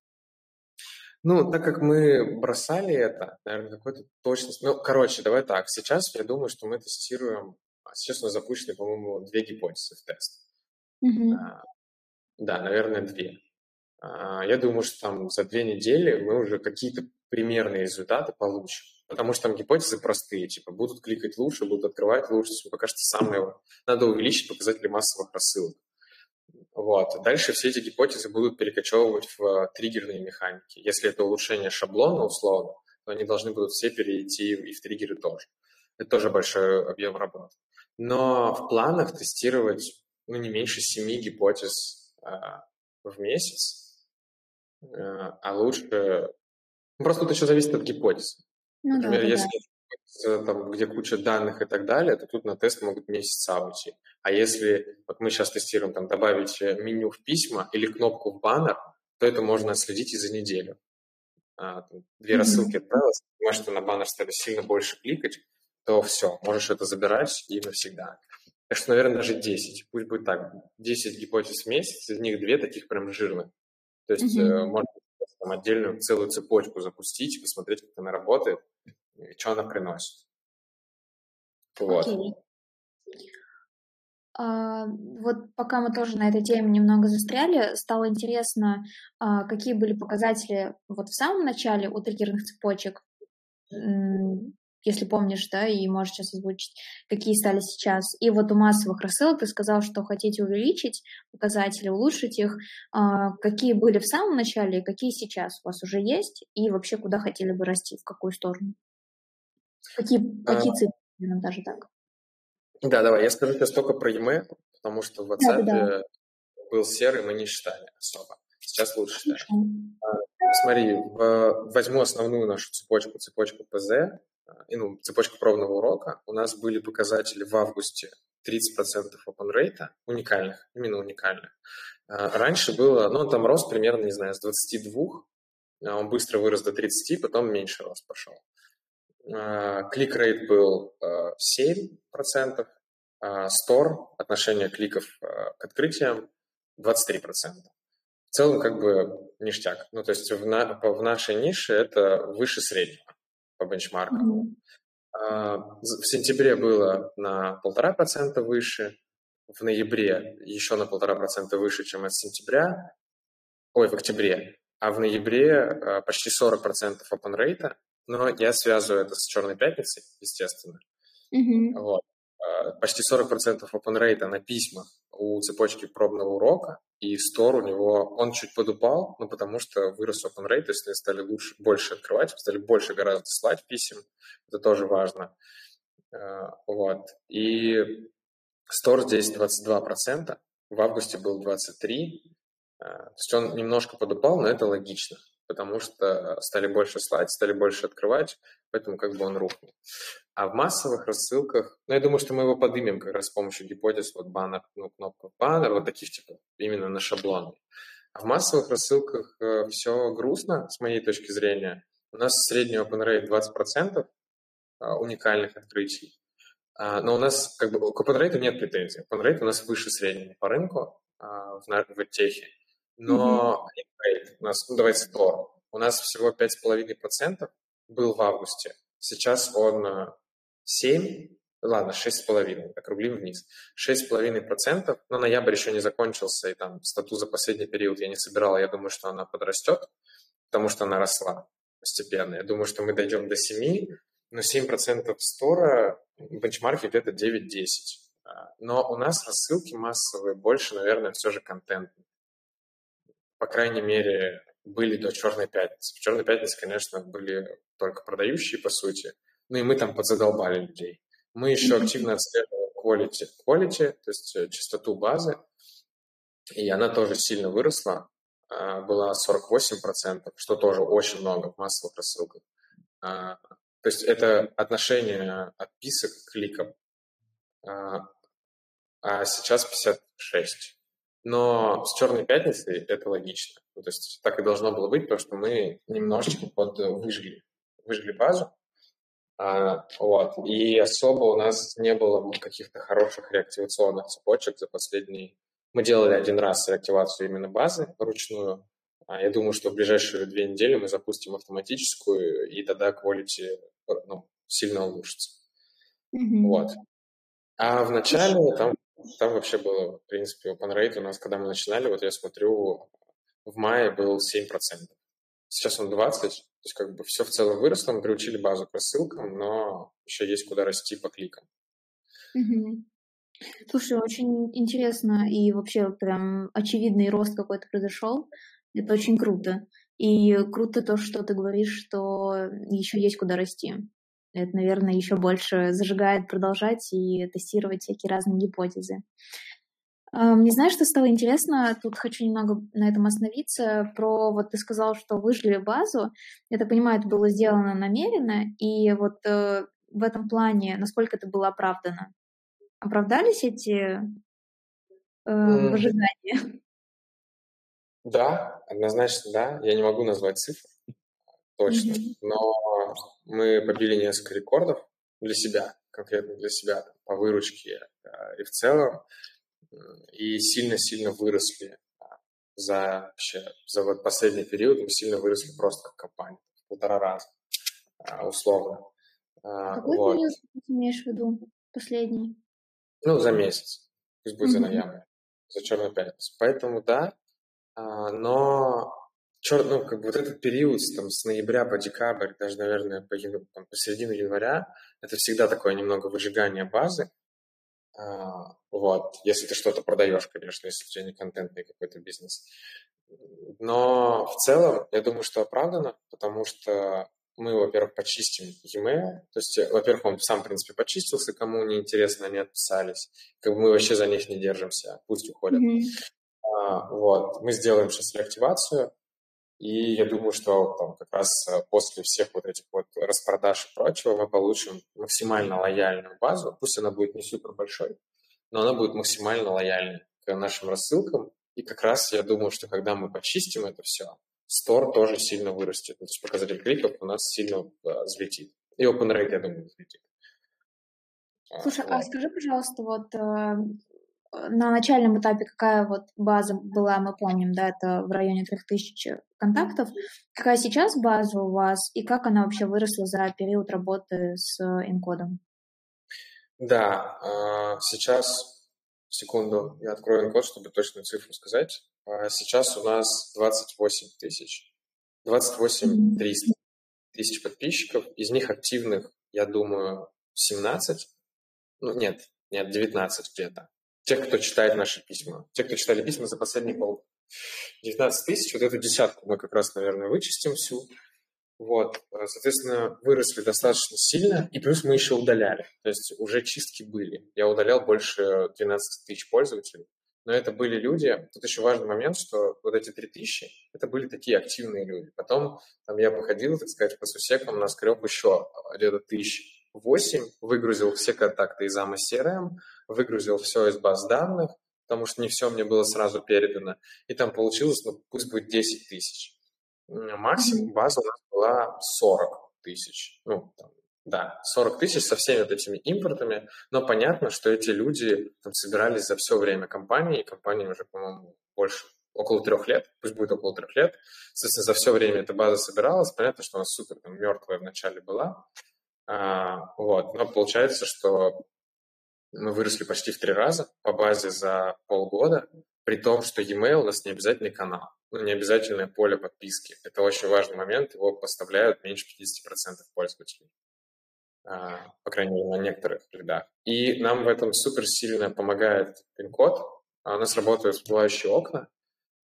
[1.23, 4.61] Ну, так как мы бросали это, наверное, какой-то точность.
[4.61, 5.67] Ну, короче, давай так.
[5.67, 7.55] Сейчас я думаю, что мы тестируем.
[7.83, 10.47] А, сейчас у нас запущены, по-моему, две гипотезы в тест.
[11.03, 11.63] А,
[12.37, 13.39] да, наверное, две.
[13.99, 18.85] А, я думаю, что там за две недели мы уже какие-то примерные результаты получим.
[19.07, 22.51] Потому что там гипотезы простые, типа будут кликать лучше, будут открывать лучше.
[22.69, 23.53] Пока что самое
[23.85, 25.77] надо увеличить показатели массовых рассылок.
[26.73, 27.07] Вот.
[27.23, 30.79] Дальше все эти гипотезы будут перекочевывать в триггерные механики.
[30.79, 32.73] Если это улучшение шаблона условно,
[33.05, 35.47] то они должны будут все перейти и в триггеры тоже.
[35.97, 37.55] Это тоже большой объем работы.
[37.97, 42.29] Но в планах тестировать ну, не меньше семи гипотез э,
[43.03, 43.86] в месяц.
[44.81, 46.29] Э, а лучше...
[46.99, 48.39] Ну, просто тут еще зависит от гипотез.
[48.83, 49.47] Ну, Например, да, если
[50.25, 50.43] да.
[50.45, 53.95] там, где куча данных и так далее, то тут на тест могут месяца уйти.
[54.21, 58.39] А если, вот мы сейчас тестируем, там, добавить э, меню в письма или кнопку в
[58.39, 58.77] баннер,
[59.19, 60.77] то это можно отследить и за неделю.
[61.57, 61.87] А,
[62.19, 62.37] две mm-hmm.
[62.37, 65.39] рассылки отправилось, понимаешь, что на баннер стали сильно больше кликать,
[65.85, 68.19] то все, можешь это забирать и навсегда.
[68.67, 69.89] Так что, наверное, даже 10.
[69.89, 70.53] Пусть будет так.
[70.77, 73.47] 10 гипотез в месяц, из них две таких прям жирных.
[74.07, 74.65] То есть mm-hmm.
[74.67, 74.87] можно
[75.39, 78.59] там, отдельную целую цепочку запустить, посмотреть, как она работает,
[79.15, 80.25] и что она приносит.
[81.79, 82.07] Вот.
[82.07, 82.33] Okay.
[84.39, 88.83] А, вот пока мы тоже на этой теме немного застряли, стало интересно,
[89.19, 93.03] а, какие были показатели вот в самом начале у триггерных цепочек,
[94.83, 96.73] если помнишь, да, и можешь сейчас озвучить,
[97.09, 98.05] какие стали сейчас.
[98.19, 102.57] И вот у массовых рассылок ты сказал, что хотите увеличить показатели, улучшить их.
[102.91, 106.45] А, какие были в самом начале и какие сейчас у вас уже есть?
[106.53, 108.73] И вообще, куда хотели бы расти, в какую сторону?
[109.95, 111.87] Какие, какие цифры, даже так?
[112.81, 116.03] Да, давай, я скажу сейчас только про e потому что в WhatsApp да, да.
[116.71, 118.37] был серый, мы не считали особо.
[118.59, 119.97] Сейчас лучше считаем.
[120.01, 120.17] А,
[120.61, 124.19] смотри, в, возьму основную нашу цепочку, цепочку ПЗ, а,
[124.69, 126.21] ну, цепочку пробного урока.
[126.25, 128.09] У нас были показатели в августе
[128.47, 128.51] 30%
[129.27, 131.51] open rate, уникальных, именно уникальных.
[132.07, 135.23] А, раньше было, ну, там рос примерно, не знаю, с 22,
[135.81, 138.33] он быстро вырос до 30, потом меньше рост пошел.
[139.23, 142.67] Клик-рейт был 7%,
[143.49, 146.29] стор, отношение кликов к открытиям
[146.79, 147.21] 23%.
[148.29, 149.87] В целом, как бы ништяк.
[149.91, 153.16] Ну, то есть в, на, в нашей нише это выше среднего
[153.57, 154.31] по бенчмаркам.
[154.31, 155.57] Mm-hmm.
[155.81, 158.97] В сентябре было на полтора процента выше,
[159.47, 162.93] в ноябре еще на полтора процента выше, чем от сентября,
[163.73, 167.75] ой, в октябре, а в ноябре почти 40% open rate,
[168.07, 170.79] но я связываю это с Черной пятницей, естественно.
[171.33, 171.79] Mm-hmm.
[171.79, 172.01] Вот.
[172.79, 174.85] Почти 40% open rate на письмах
[175.17, 180.25] у цепочки пробного урока, и стор у него, он чуть подупал, ну, потому что вырос
[180.25, 183.97] open rate, то есть они стали лучше, больше открывать, стали больше гораздо слать писем,
[184.47, 185.35] это тоже важно.
[186.65, 187.07] Вот.
[187.27, 188.09] И
[188.69, 190.37] стор здесь 22%,
[190.69, 192.21] в августе был 23%,
[192.79, 195.17] то есть он немножко подупал, но это логично
[195.47, 198.37] потому что стали больше слать, стали больше открывать,
[198.71, 199.73] поэтому как бы он рухнул.
[200.35, 203.67] А в массовых рассылках, ну, я думаю, что мы его поднимем как раз с помощью
[203.67, 207.53] гипотез, вот баннер, ну, кнопка баннер, вот таких типа, именно на шаблоны.
[208.13, 211.83] А в массовых рассылках э, все грустно, с моей точки зрения.
[212.11, 214.05] У нас средний open rate 20%
[214.79, 216.19] э, уникальных открытий.
[216.75, 219.01] А, но у нас как бы к open rate нет претензий.
[219.01, 222.47] Open rate у нас выше среднего по рынку а, в, в техе.
[222.97, 224.35] Но mm-hmm.
[224.39, 227.49] у нас, ну давайте 100, у нас всего 5,5%
[227.87, 228.73] был в августе.
[228.99, 230.11] Сейчас он
[230.63, 231.27] 7, э,
[231.61, 233.45] ладно, 6,5, округлим вниз.
[233.87, 238.57] 6,5%, но ноябрь еще не закончился, и там стату за последний период я не собирал,
[238.57, 239.79] я думаю, что она подрастет,
[240.49, 241.47] потому что она росла
[241.79, 242.35] постепенно.
[242.35, 243.87] Я думаю, что мы дойдем до 7,
[244.31, 247.65] но 7% стора, бенчмарки где-то 9-10.
[248.23, 252.06] А, но у нас рассылки массовые больше, наверное, все же контентные
[253.37, 255.95] по крайней мере, были до Черной пятницы.
[255.95, 259.13] В Черной пятнице, конечно, были только продающие, по сути.
[259.49, 261.01] Ну и мы там подзадолбали людей.
[261.33, 265.37] Мы еще активно отслеживали quality, quality, то есть э, частоту базы,
[266.53, 268.09] и она тоже сильно выросла,
[268.49, 272.41] а, была 48%, что тоже очень много в массовых рассылках.
[273.01, 273.35] А,
[273.81, 276.73] то есть это отношение отписок к кликам,
[277.65, 278.07] а,
[279.01, 280.76] а сейчас 56.
[281.29, 283.59] Но с Черной пятницей это логично.
[283.75, 287.43] Ну, то есть так и должно было быть, потому что мы немножечко под выжгли,
[287.83, 288.53] выжгли базу.
[289.37, 290.37] А, вот.
[290.47, 295.35] И особо у нас не было каких-то хороших реактивационных цепочек за последние...
[295.73, 298.65] Мы делали один раз реактивацию именно базы вручную.
[299.05, 303.59] А я думаю, что в ближайшие две недели мы запустим автоматическую, и тогда quality
[304.05, 305.41] ну, сильно улучшится.
[306.15, 306.47] Mm-hmm.
[306.47, 306.69] Вот.
[307.57, 308.75] А в начале там
[309.19, 312.89] там вообще было, в принципе, open rate у нас, когда мы начинали, вот я смотрю,
[313.45, 314.47] в мае был 7%.
[315.49, 318.73] Сейчас он 20%, то есть как бы все в целом выросло, мы приучили базу к
[318.73, 321.45] рассылкам, но еще есть куда расти по кликам.
[323.69, 328.29] Слушай, очень интересно и вообще прям очевидный рост какой-то произошел.
[328.73, 329.67] Это очень круто.
[329.97, 332.35] И круто то, что ты говоришь, что
[332.69, 333.73] еще есть куда расти.
[334.43, 338.99] Это, наверное, еще больше зажигает продолжать и тестировать всякие разные гипотезы.
[340.13, 341.77] Мне знаешь, что стало интересно?
[341.81, 343.91] Тут хочу немного на этом остановиться.
[343.95, 346.11] Про, вот ты сказал, что выжгли базу.
[346.49, 348.45] Я так понимаю, это было сделано намеренно.
[348.57, 352.13] И вот э, в этом плане, насколько это было оправдано?
[352.79, 353.99] Оправдались эти
[355.25, 356.61] э, ожидания?
[358.05, 359.59] Да, однозначно да.
[359.61, 360.69] Я не могу назвать цифры
[361.57, 362.15] точно, mm-hmm.
[362.21, 362.95] но
[363.25, 364.87] мы побили несколько рекордов
[365.21, 367.79] для себя, конкретно для себя, по выручке
[368.37, 369.01] и в целом,
[370.11, 371.77] и сильно-сильно выросли
[372.55, 377.27] за вообще за вот последний период мы сильно выросли просто как компания в полтора раза
[378.23, 378.85] условно.
[379.43, 380.15] Какой вот.
[380.15, 381.39] период ты имеешь в виду?
[381.71, 382.35] Последний?
[383.03, 383.87] Ну, за месяц.
[384.23, 384.53] Пусть будет mm-hmm.
[384.53, 384.99] за ноябрь,
[385.49, 386.33] за черную пятницу.
[386.39, 387.13] Поэтому да,
[387.75, 388.91] но
[389.39, 393.17] черт, ну, как бы вот этот период там, с ноября по декабрь, даже, наверное, по,
[393.53, 394.67] там, по середину января,
[395.01, 397.11] это всегда такое немного выжигание базы.
[397.97, 402.45] А, вот, если ты что-то продаешь, конечно, если у тебя не контентный какой-то бизнес.
[403.59, 409.71] Но в целом, я думаю, что оправдано, потому что мы, во-первых, почистим e-mail, то есть,
[409.71, 413.09] во-первых, он сам, в принципе, почистился, кому не интересно, они отписались,
[413.39, 415.61] как бы мы вообще за них не держимся, пусть уходят.
[415.61, 415.81] Mm-hmm.
[416.43, 418.91] А, вот, мы сделаем сейчас реактивацию,
[419.59, 423.75] и я думаю, что там как раз э, после всех вот этих вот распродаж и
[423.75, 426.55] прочего мы получим максимально лояльную базу.
[426.59, 427.97] Пусть она будет не супер большой,
[428.51, 431.31] но она будет максимально лояльной к нашим рассылкам.
[431.55, 435.97] И как раз я думаю, что когда мы почистим это все, стор тоже сильно вырастет.
[435.99, 438.53] Ну, то есть показатель кликов у нас сильно uh, взлетит.
[438.77, 440.01] И open rate, я думаю, взлетит.
[441.63, 443.19] Слушай, а, а скажи, пожалуйста, вот э,
[444.49, 449.89] на начальном этапе какая вот база была, мы помним, да, это в районе 3000 контактов.
[450.33, 455.39] Какая сейчас база у вас и как она вообще выросла за период работы с инкодом?
[456.59, 458.27] Да, а, сейчас,
[459.09, 461.83] секунду, я открою инкод, чтобы точную цифру сказать.
[462.05, 464.73] А, сейчас у нас 28 тысяч,
[465.25, 466.53] 28 300
[467.13, 471.07] тысяч подписчиков, из них активных, я думаю, 17,
[471.81, 473.69] ну нет, нет, 19 где-то
[474.07, 475.47] тех, кто читает наши письма.
[475.51, 477.05] Те, кто читали письма за последние пол
[477.83, 480.87] 19 тысяч, вот эту десятку мы как раз, наверное, вычистим всю.
[481.59, 485.65] Вот, соответственно, выросли достаточно сильно, и плюс мы еще удаляли.
[485.81, 487.29] То есть уже чистки были.
[487.33, 489.87] Я удалял больше 12 тысяч пользователей.
[490.25, 494.37] Но это были люди, тут еще важный момент, что вот эти 3000, это были такие
[494.37, 495.09] активные люди.
[495.15, 501.13] Потом там я походил, так сказать, по сусекам, наскреб еще где-то тысяч 8, выгрузил все
[501.13, 502.49] контакты из AMA CRM,
[502.89, 504.51] выгрузил все из баз данных,
[504.87, 506.75] потому что не все мне было сразу передано.
[507.07, 509.33] И там получилось, ну, пусть будет 10 тысяч.
[509.87, 513.21] Максимум база у нас была 40 тысяч.
[513.25, 513.71] Ну, там,
[514.05, 519.03] да, 40 тысяч со всеми вот этими импортами, но понятно, что эти люди там собирались
[519.03, 523.53] за все время компании, и компания уже, по-моему, больше, около трех лет, пусть будет около
[523.53, 523.93] трех лет.
[524.33, 526.11] Соответственно, за все время эта база собиралась.
[526.13, 528.45] Понятно, что она супер там, мертвая вначале была,
[529.05, 530.13] а, вот.
[530.15, 531.45] Но получается, что
[532.31, 535.47] мы выросли почти в три раза по базе за полгода,
[535.83, 539.75] при том, что e-mail у нас не обязательный канал, ну, не обязательное поле подписки.
[539.83, 543.49] Это очень важный момент, его поставляют меньше 50% пользователей,
[544.43, 546.47] а, по крайней мере, на некоторых рядах.
[546.65, 549.59] И нам в этом супер сильно помогает пин-код.
[550.03, 551.67] А у нас работают всплывающие окна,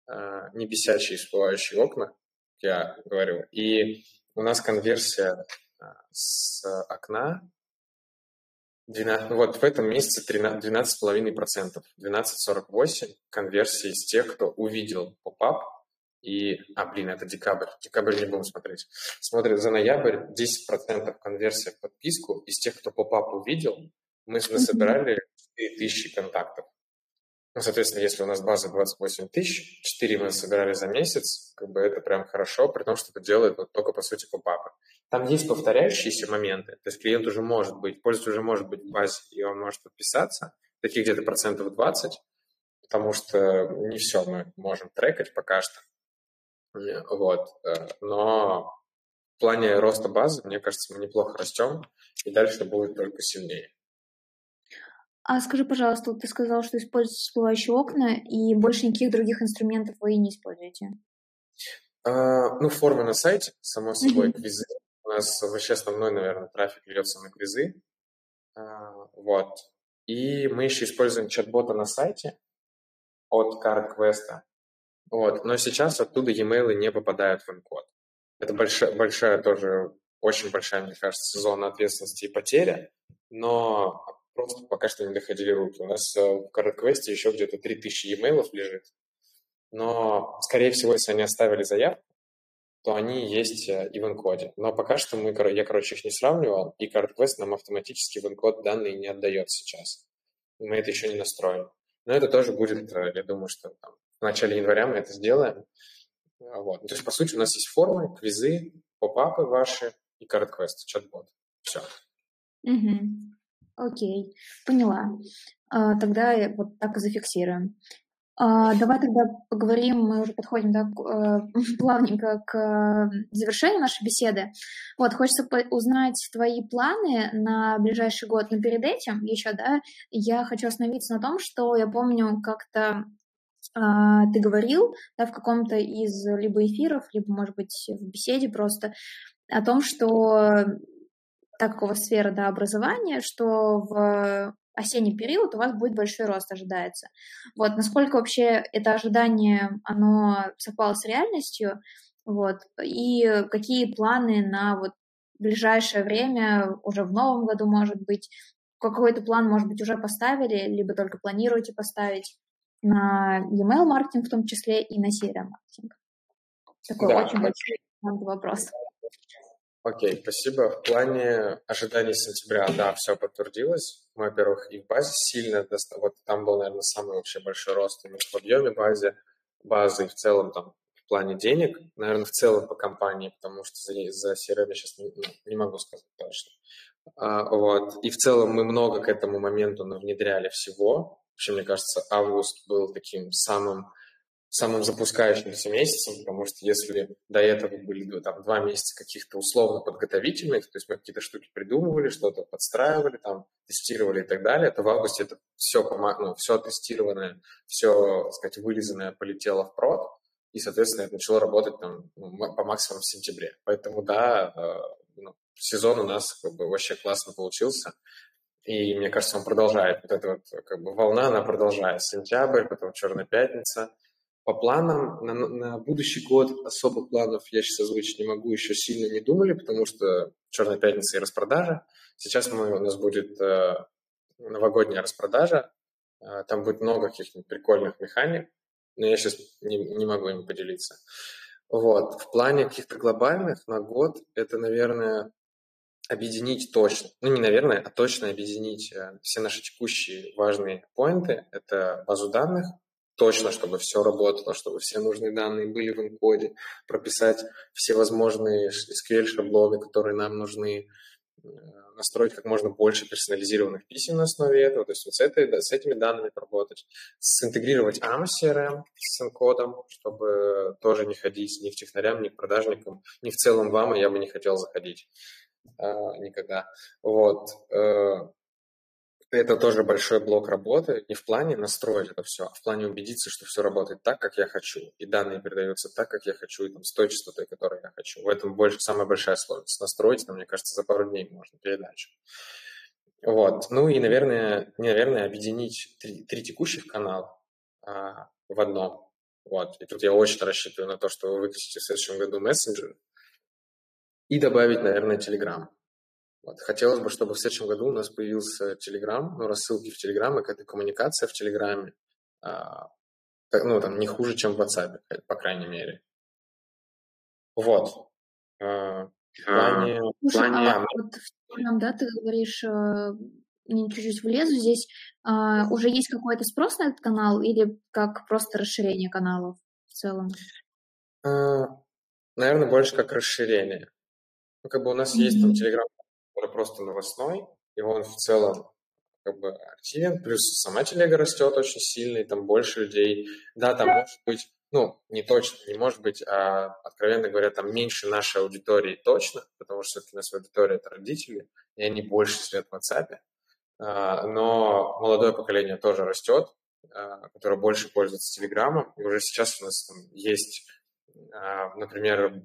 [0.08, 2.14] а, не бесячие всплывающие окна,
[2.60, 3.46] я говорю.
[3.52, 4.04] И
[4.36, 5.46] у нас конверсия
[6.12, 7.42] с окна
[8.88, 15.64] 12, ну вот в этом месяце 12,5%, 12,48 конверсии из тех, кто увидел pop-up,
[16.22, 18.88] и, а, блин, это декабрь, декабрь не будем смотреть.
[19.20, 23.92] Смотрят за ноябрь 10% конверсия в подписку из тех, кто pop-up увидел,
[24.26, 25.20] мы насобирали
[25.58, 26.66] 4000 контактов.
[27.56, 31.82] Ну, соответственно, если у нас база 28 тысяч, 4 мы собирали за месяц, как бы
[31.82, 34.72] это прям хорошо, при том, что это делает вот только, по сути, попапы.
[35.10, 38.92] Там есть повторяющиеся моменты, то есть клиент уже может быть, пользователь уже может быть в
[38.92, 42.12] базе, и он может подписаться, таких где-то процентов 20,
[42.82, 45.80] потому что не все мы можем трекать пока что.
[46.74, 47.48] Вот.
[47.66, 48.64] Э, но
[49.38, 51.84] в плане роста базы, мне кажется, мы неплохо растем,
[52.26, 53.70] и дальше будет только сильнее.
[55.24, 60.16] А скажи, пожалуйста, ты сказал, что используете всплывающие окна, и больше никаких других инструментов вы
[60.16, 60.90] не используете?
[62.04, 64.34] А, ну, формы на сайте, само собой, mm-hmm.
[64.34, 64.66] квизы,
[65.06, 67.82] у нас вообще основной, наверное, трафик льется на квизы.
[68.56, 69.58] А, вот.
[70.06, 72.38] И мы еще используем чат-бота на сайте
[73.30, 74.42] от CardQuest.
[75.10, 75.46] Вот.
[75.46, 77.86] Но сейчас оттуда e-mail не попадают в инкод.
[78.40, 82.92] Это большая, большая тоже, очень большая, мне кажется, зона ответственности и потеря.
[83.30, 84.04] Но
[84.34, 85.82] просто пока что не доходили руки.
[85.82, 88.86] У нас э, в CardQuest еще где-то 3000 e-mail лежит.
[89.72, 92.04] Но, скорее всего, если они оставили заявку,
[92.84, 94.54] то они есть э, и в инкоде.
[94.58, 98.64] Но пока что мы, я, короче, их не сравнивал, и CardQuest нам автоматически в инкод
[98.64, 100.06] данные не отдает сейчас.
[100.60, 101.68] Мы это еще не настроили.
[102.06, 105.66] Но это тоже будет, э, я думаю, что там, в начале января мы это сделаем.
[106.40, 106.82] Вот.
[106.82, 111.28] Ну, то есть, по сути, у нас есть формы, квизы, поп-апы ваши и карт-квест, чат-бот.
[111.62, 111.82] Все.
[112.64, 113.34] Угу.
[113.76, 115.10] Окей, поняла.
[115.70, 117.76] А, тогда вот так и зафиксируем.
[118.36, 121.40] А, давай тогда поговорим, мы уже подходим да, э,
[121.80, 124.52] плавненько к завершению нашей беседы.
[124.98, 130.68] Вот, хочется узнать твои планы на ближайший год, но перед этим еще, да, я хочу
[130.68, 133.06] остановиться на том, что я помню как-то
[133.76, 138.94] а, ты говорил да, в каком-то из либо эфиров, либо, может быть, в беседе просто
[139.50, 140.66] о том, что
[141.64, 146.26] так как у вас сфера да, образования, что в осенний период у вас будет большой
[146.26, 147.08] рост ожидается.
[147.56, 151.80] Вот, насколько вообще это ожидание, оно совпало с реальностью,
[152.26, 154.92] вот, и какие планы на вот
[155.40, 158.30] ближайшее время, уже в новом году, может быть,
[158.78, 162.38] какой-то план, может быть, уже поставили, либо только планируете поставить
[162.82, 165.94] на email маркетинг в том числе и на CRM маркетинг.
[166.86, 167.24] Такой да.
[167.24, 168.70] очень большой вопрос.
[169.84, 170.70] Окей, спасибо.
[170.70, 174.08] В плане ожиданий сентября, да, все подтвердилось.
[174.16, 175.68] Мы, во-первых, и в базе сильно,
[175.98, 179.18] вот там был, наверное, самый вообще большой рост именно в объеме базе,
[179.62, 183.76] базы и в целом там в плане денег, наверное, в целом по компании, потому что
[183.76, 186.52] за, за CRM я сейчас не, ну, не могу сказать точно.
[187.18, 188.02] А, вот.
[188.06, 191.22] И в целом мы много к этому моменту внедряли всего.
[191.34, 193.88] Вообще, мне кажется, август был таким самым
[194.54, 199.80] самым запускающимся месяцем, потому что если до этого были ну, там, два месяца каких-то условно
[199.80, 204.84] подготовительных, то есть мы какие-то штуки придумывали, что-то подстраивали, там, тестировали и так далее, то
[204.84, 210.08] в августе это все, ну, все тестированное, все, так сказать, вылизанное полетело в прод,
[210.52, 213.58] и, соответственно, это начало работать там, ну, по максимуму в сентябре.
[213.64, 214.76] Поэтому, да, э,
[215.16, 217.94] ну, сезон у нас как бы, вообще классно получился.
[218.66, 220.02] И мне кажется, он продолжает.
[220.04, 222.04] Вот эта вот как бы волна, она продолжает.
[222.04, 223.90] Сентябрь, потом Черная пятница–
[224.44, 229.12] по планам на, на будущий год особых планов я сейчас озвучить не могу, еще сильно
[229.12, 231.84] не думали, потому что Черная пятница и распродажа.
[232.16, 233.74] Сейчас мы, у нас будет э,
[234.38, 235.74] новогодняя распродажа,
[236.22, 238.50] э, там будет много каких-нибудь прикольных механик,
[238.96, 240.98] но я сейчас не, не могу им поделиться.
[241.70, 242.22] Вот.
[242.22, 245.32] В плане каких-то глобальных на год это, наверное,
[246.08, 251.48] объединить точно, ну не наверное, а точно объединить э, все наши текущие важные поинты.
[251.52, 252.68] Это базу данных,
[253.16, 256.54] точно, чтобы все работало, чтобы все нужные данные были в инкоде,
[256.88, 257.44] прописать
[257.74, 260.88] все возможные SQL-шаблоны, которые нам нужны,
[261.44, 261.48] э,
[261.96, 265.72] настроить как можно больше персонализированных писем на основе этого, то есть вот с, этой, с
[265.72, 266.86] этими данными работать,
[267.20, 273.04] синтегрировать AMA CRM с инкодом, чтобы тоже не ходить ни к технарям, ни к продажникам,
[273.22, 275.08] ни в целом вам, и я бы не хотел заходить
[275.78, 275.86] э,
[276.20, 276.66] никогда.
[277.02, 277.50] Вот.
[277.70, 278.28] Э,
[279.38, 283.30] это тоже большой блок работы, не в плане настроить это все, а в плане убедиться,
[283.30, 286.70] что все работает так, как я хочу, и данные передаются так, как я хочу, и
[286.70, 288.22] там, с той частотой, которую я хочу.
[288.22, 289.82] В этом больше самая большая сложность.
[289.82, 292.10] Настроить, там, мне кажется, за пару дней можно передачу.
[293.24, 293.70] Вот.
[293.70, 297.40] Ну и, наверное, не, наверное, объединить три, три текущих канала
[297.82, 299.10] а, в одном.
[299.46, 299.82] Вот.
[299.82, 302.98] И тут я очень рассчитываю на то, что вы выпустите в следующем году мессенджер
[304.28, 305.68] и добавить, наверное, Telegram.
[306.44, 306.60] Вот.
[306.60, 310.42] Хотелось бы, чтобы в следующем году у нас появился Telegram, ну, рассылки в Telegram, и
[310.42, 311.94] какая-то коммуникация в Телеграме,
[312.42, 312.90] а,
[313.52, 316.02] ну, там, не хуже, чем в WhatsApp, по крайней мере.
[317.56, 318.10] Вот.
[318.62, 320.00] А, в плане...
[320.20, 320.70] Слушай, плане...
[320.70, 323.14] а вот в Telegram, да, ты говоришь, э,
[323.68, 324.88] чуть-чуть влезу здесь,
[325.24, 330.28] а, уже есть какой-то спрос на этот канал или как просто расширение каналов в целом?
[331.24, 331.68] А,
[332.36, 333.88] наверное, больше как расширение.
[334.64, 335.22] Ну, как бы у нас mm-hmm.
[335.22, 335.88] есть там Telegram
[336.44, 338.70] который просто новостной, и он в целом
[339.24, 343.28] как бы активен, плюс сама телега растет очень сильно, и там больше людей.
[343.56, 348.08] Да, там может быть, ну, не точно, не может быть, а, откровенно говоря, там меньше
[348.08, 352.76] нашей аудитории точно, потому что все-таки наша аудитория– это родители, и они больше сидят в
[352.76, 353.18] WhatsApp.
[353.80, 356.54] А, но молодое поколение тоже растет,
[356.92, 360.66] а, которое больше пользуется Телеграмом, и уже сейчас у нас там есть,
[361.32, 362.42] а, например,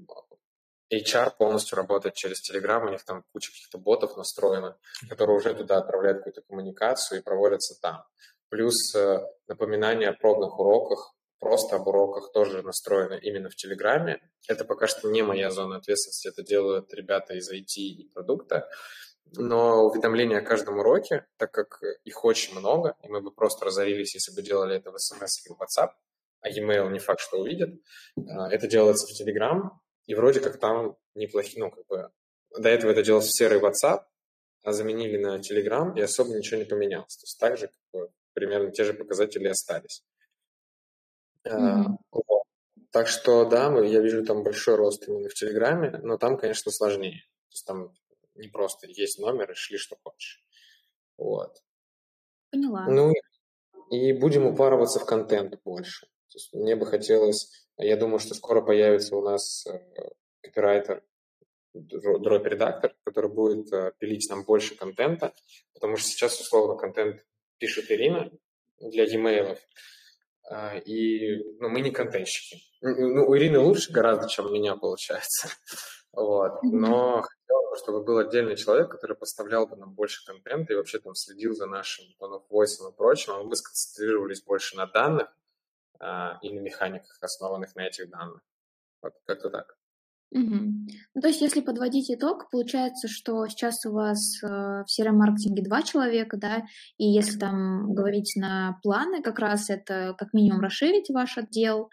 [0.93, 4.79] HR полностью работает через Telegram, у них там куча каких-то ботов настроена,
[5.09, 8.05] которые уже туда отправляют какую-то коммуникацию и проводятся там.
[8.49, 14.21] Плюс э, напоминание о пробных уроках, просто об уроках тоже настроено именно в Телеграме.
[14.49, 18.69] Это пока что не моя зона ответственности, это делают ребята из IT и продукта.
[19.37, 24.15] Но уведомления о каждом уроке, так как их очень много, и мы бы просто разорились,
[24.15, 25.91] если бы делали это в SMS или в WhatsApp,
[26.41, 27.71] а e-mail не факт, что увидят,
[28.17, 28.21] э,
[28.51, 29.71] это делается в Telegram,
[30.09, 32.11] и вроде как там неплохие, ну, как бы,
[32.59, 34.05] до этого это делалось в серый WhatsApp,
[34.63, 37.17] а заменили на Telegram, и особо ничего не поменялось.
[37.19, 40.03] То есть также как бы, примерно те же показатели остались.
[41.45, 41.85] Mm-hmm.
[42.11, 42.43] Вот.
[42.91, 47.21] Так что, да, я вижу там большой рост именно в Телеграме, но там, конечно, сложнее.
[47.51, 47.95] То есть там
[48.35, 50.43] не просто есть номер и шли, что хочешь.
[51.19, 51.63] Вот.
[52.51, 52.87] Поняла.
[52.87, 53.13] Ну,
[53.91, 56.09] и будем упарываться в контент больше.
[56.39, 59.81] Есть мне бы хотелось, я думаю, что скоро появится у нас э,
[60.41, 61.03] копирайтер,
[61.75, 65.35] дроп-редактор, который будет э, пилить нам больше контента,
[65.75, 67.25] потому что сейчас, условно, контент
[67.59, 68.31] пишет Ирина
[68.79, 69.59] для e-mail,
[70.49, 72.63] э, и ну, мы не контентщики.
[72.83, 75.49] Ну, у Ирины лучше гораздо, чем у меня получается.
[76.11, 76.63] Вот.
[76.63, 80.99] Но хотел бы, чтобы был отдельный человек, который поставлял бы нам больше контента и вообще
[80.99, 85.29] там следил за нашим tone of voice и прочим, а мы сконцентрировались больше на данных
[85.29, 85.38] а,
[86.01, 88.41] и на механиках, основанных на этих данных.
[89.03, 89.79] Вот как-то так.
[90.31, 90.57] Угу.
[91.15, 95.83] Ну, то есть, если подводить итог, получается, что сейчас у вас э, в CRM-маркетинге два
[95.83, 96.65] человека, да,
[96.99, 101.89] и если там говорить на планы, как раз это как минимум расширить ваш отдел,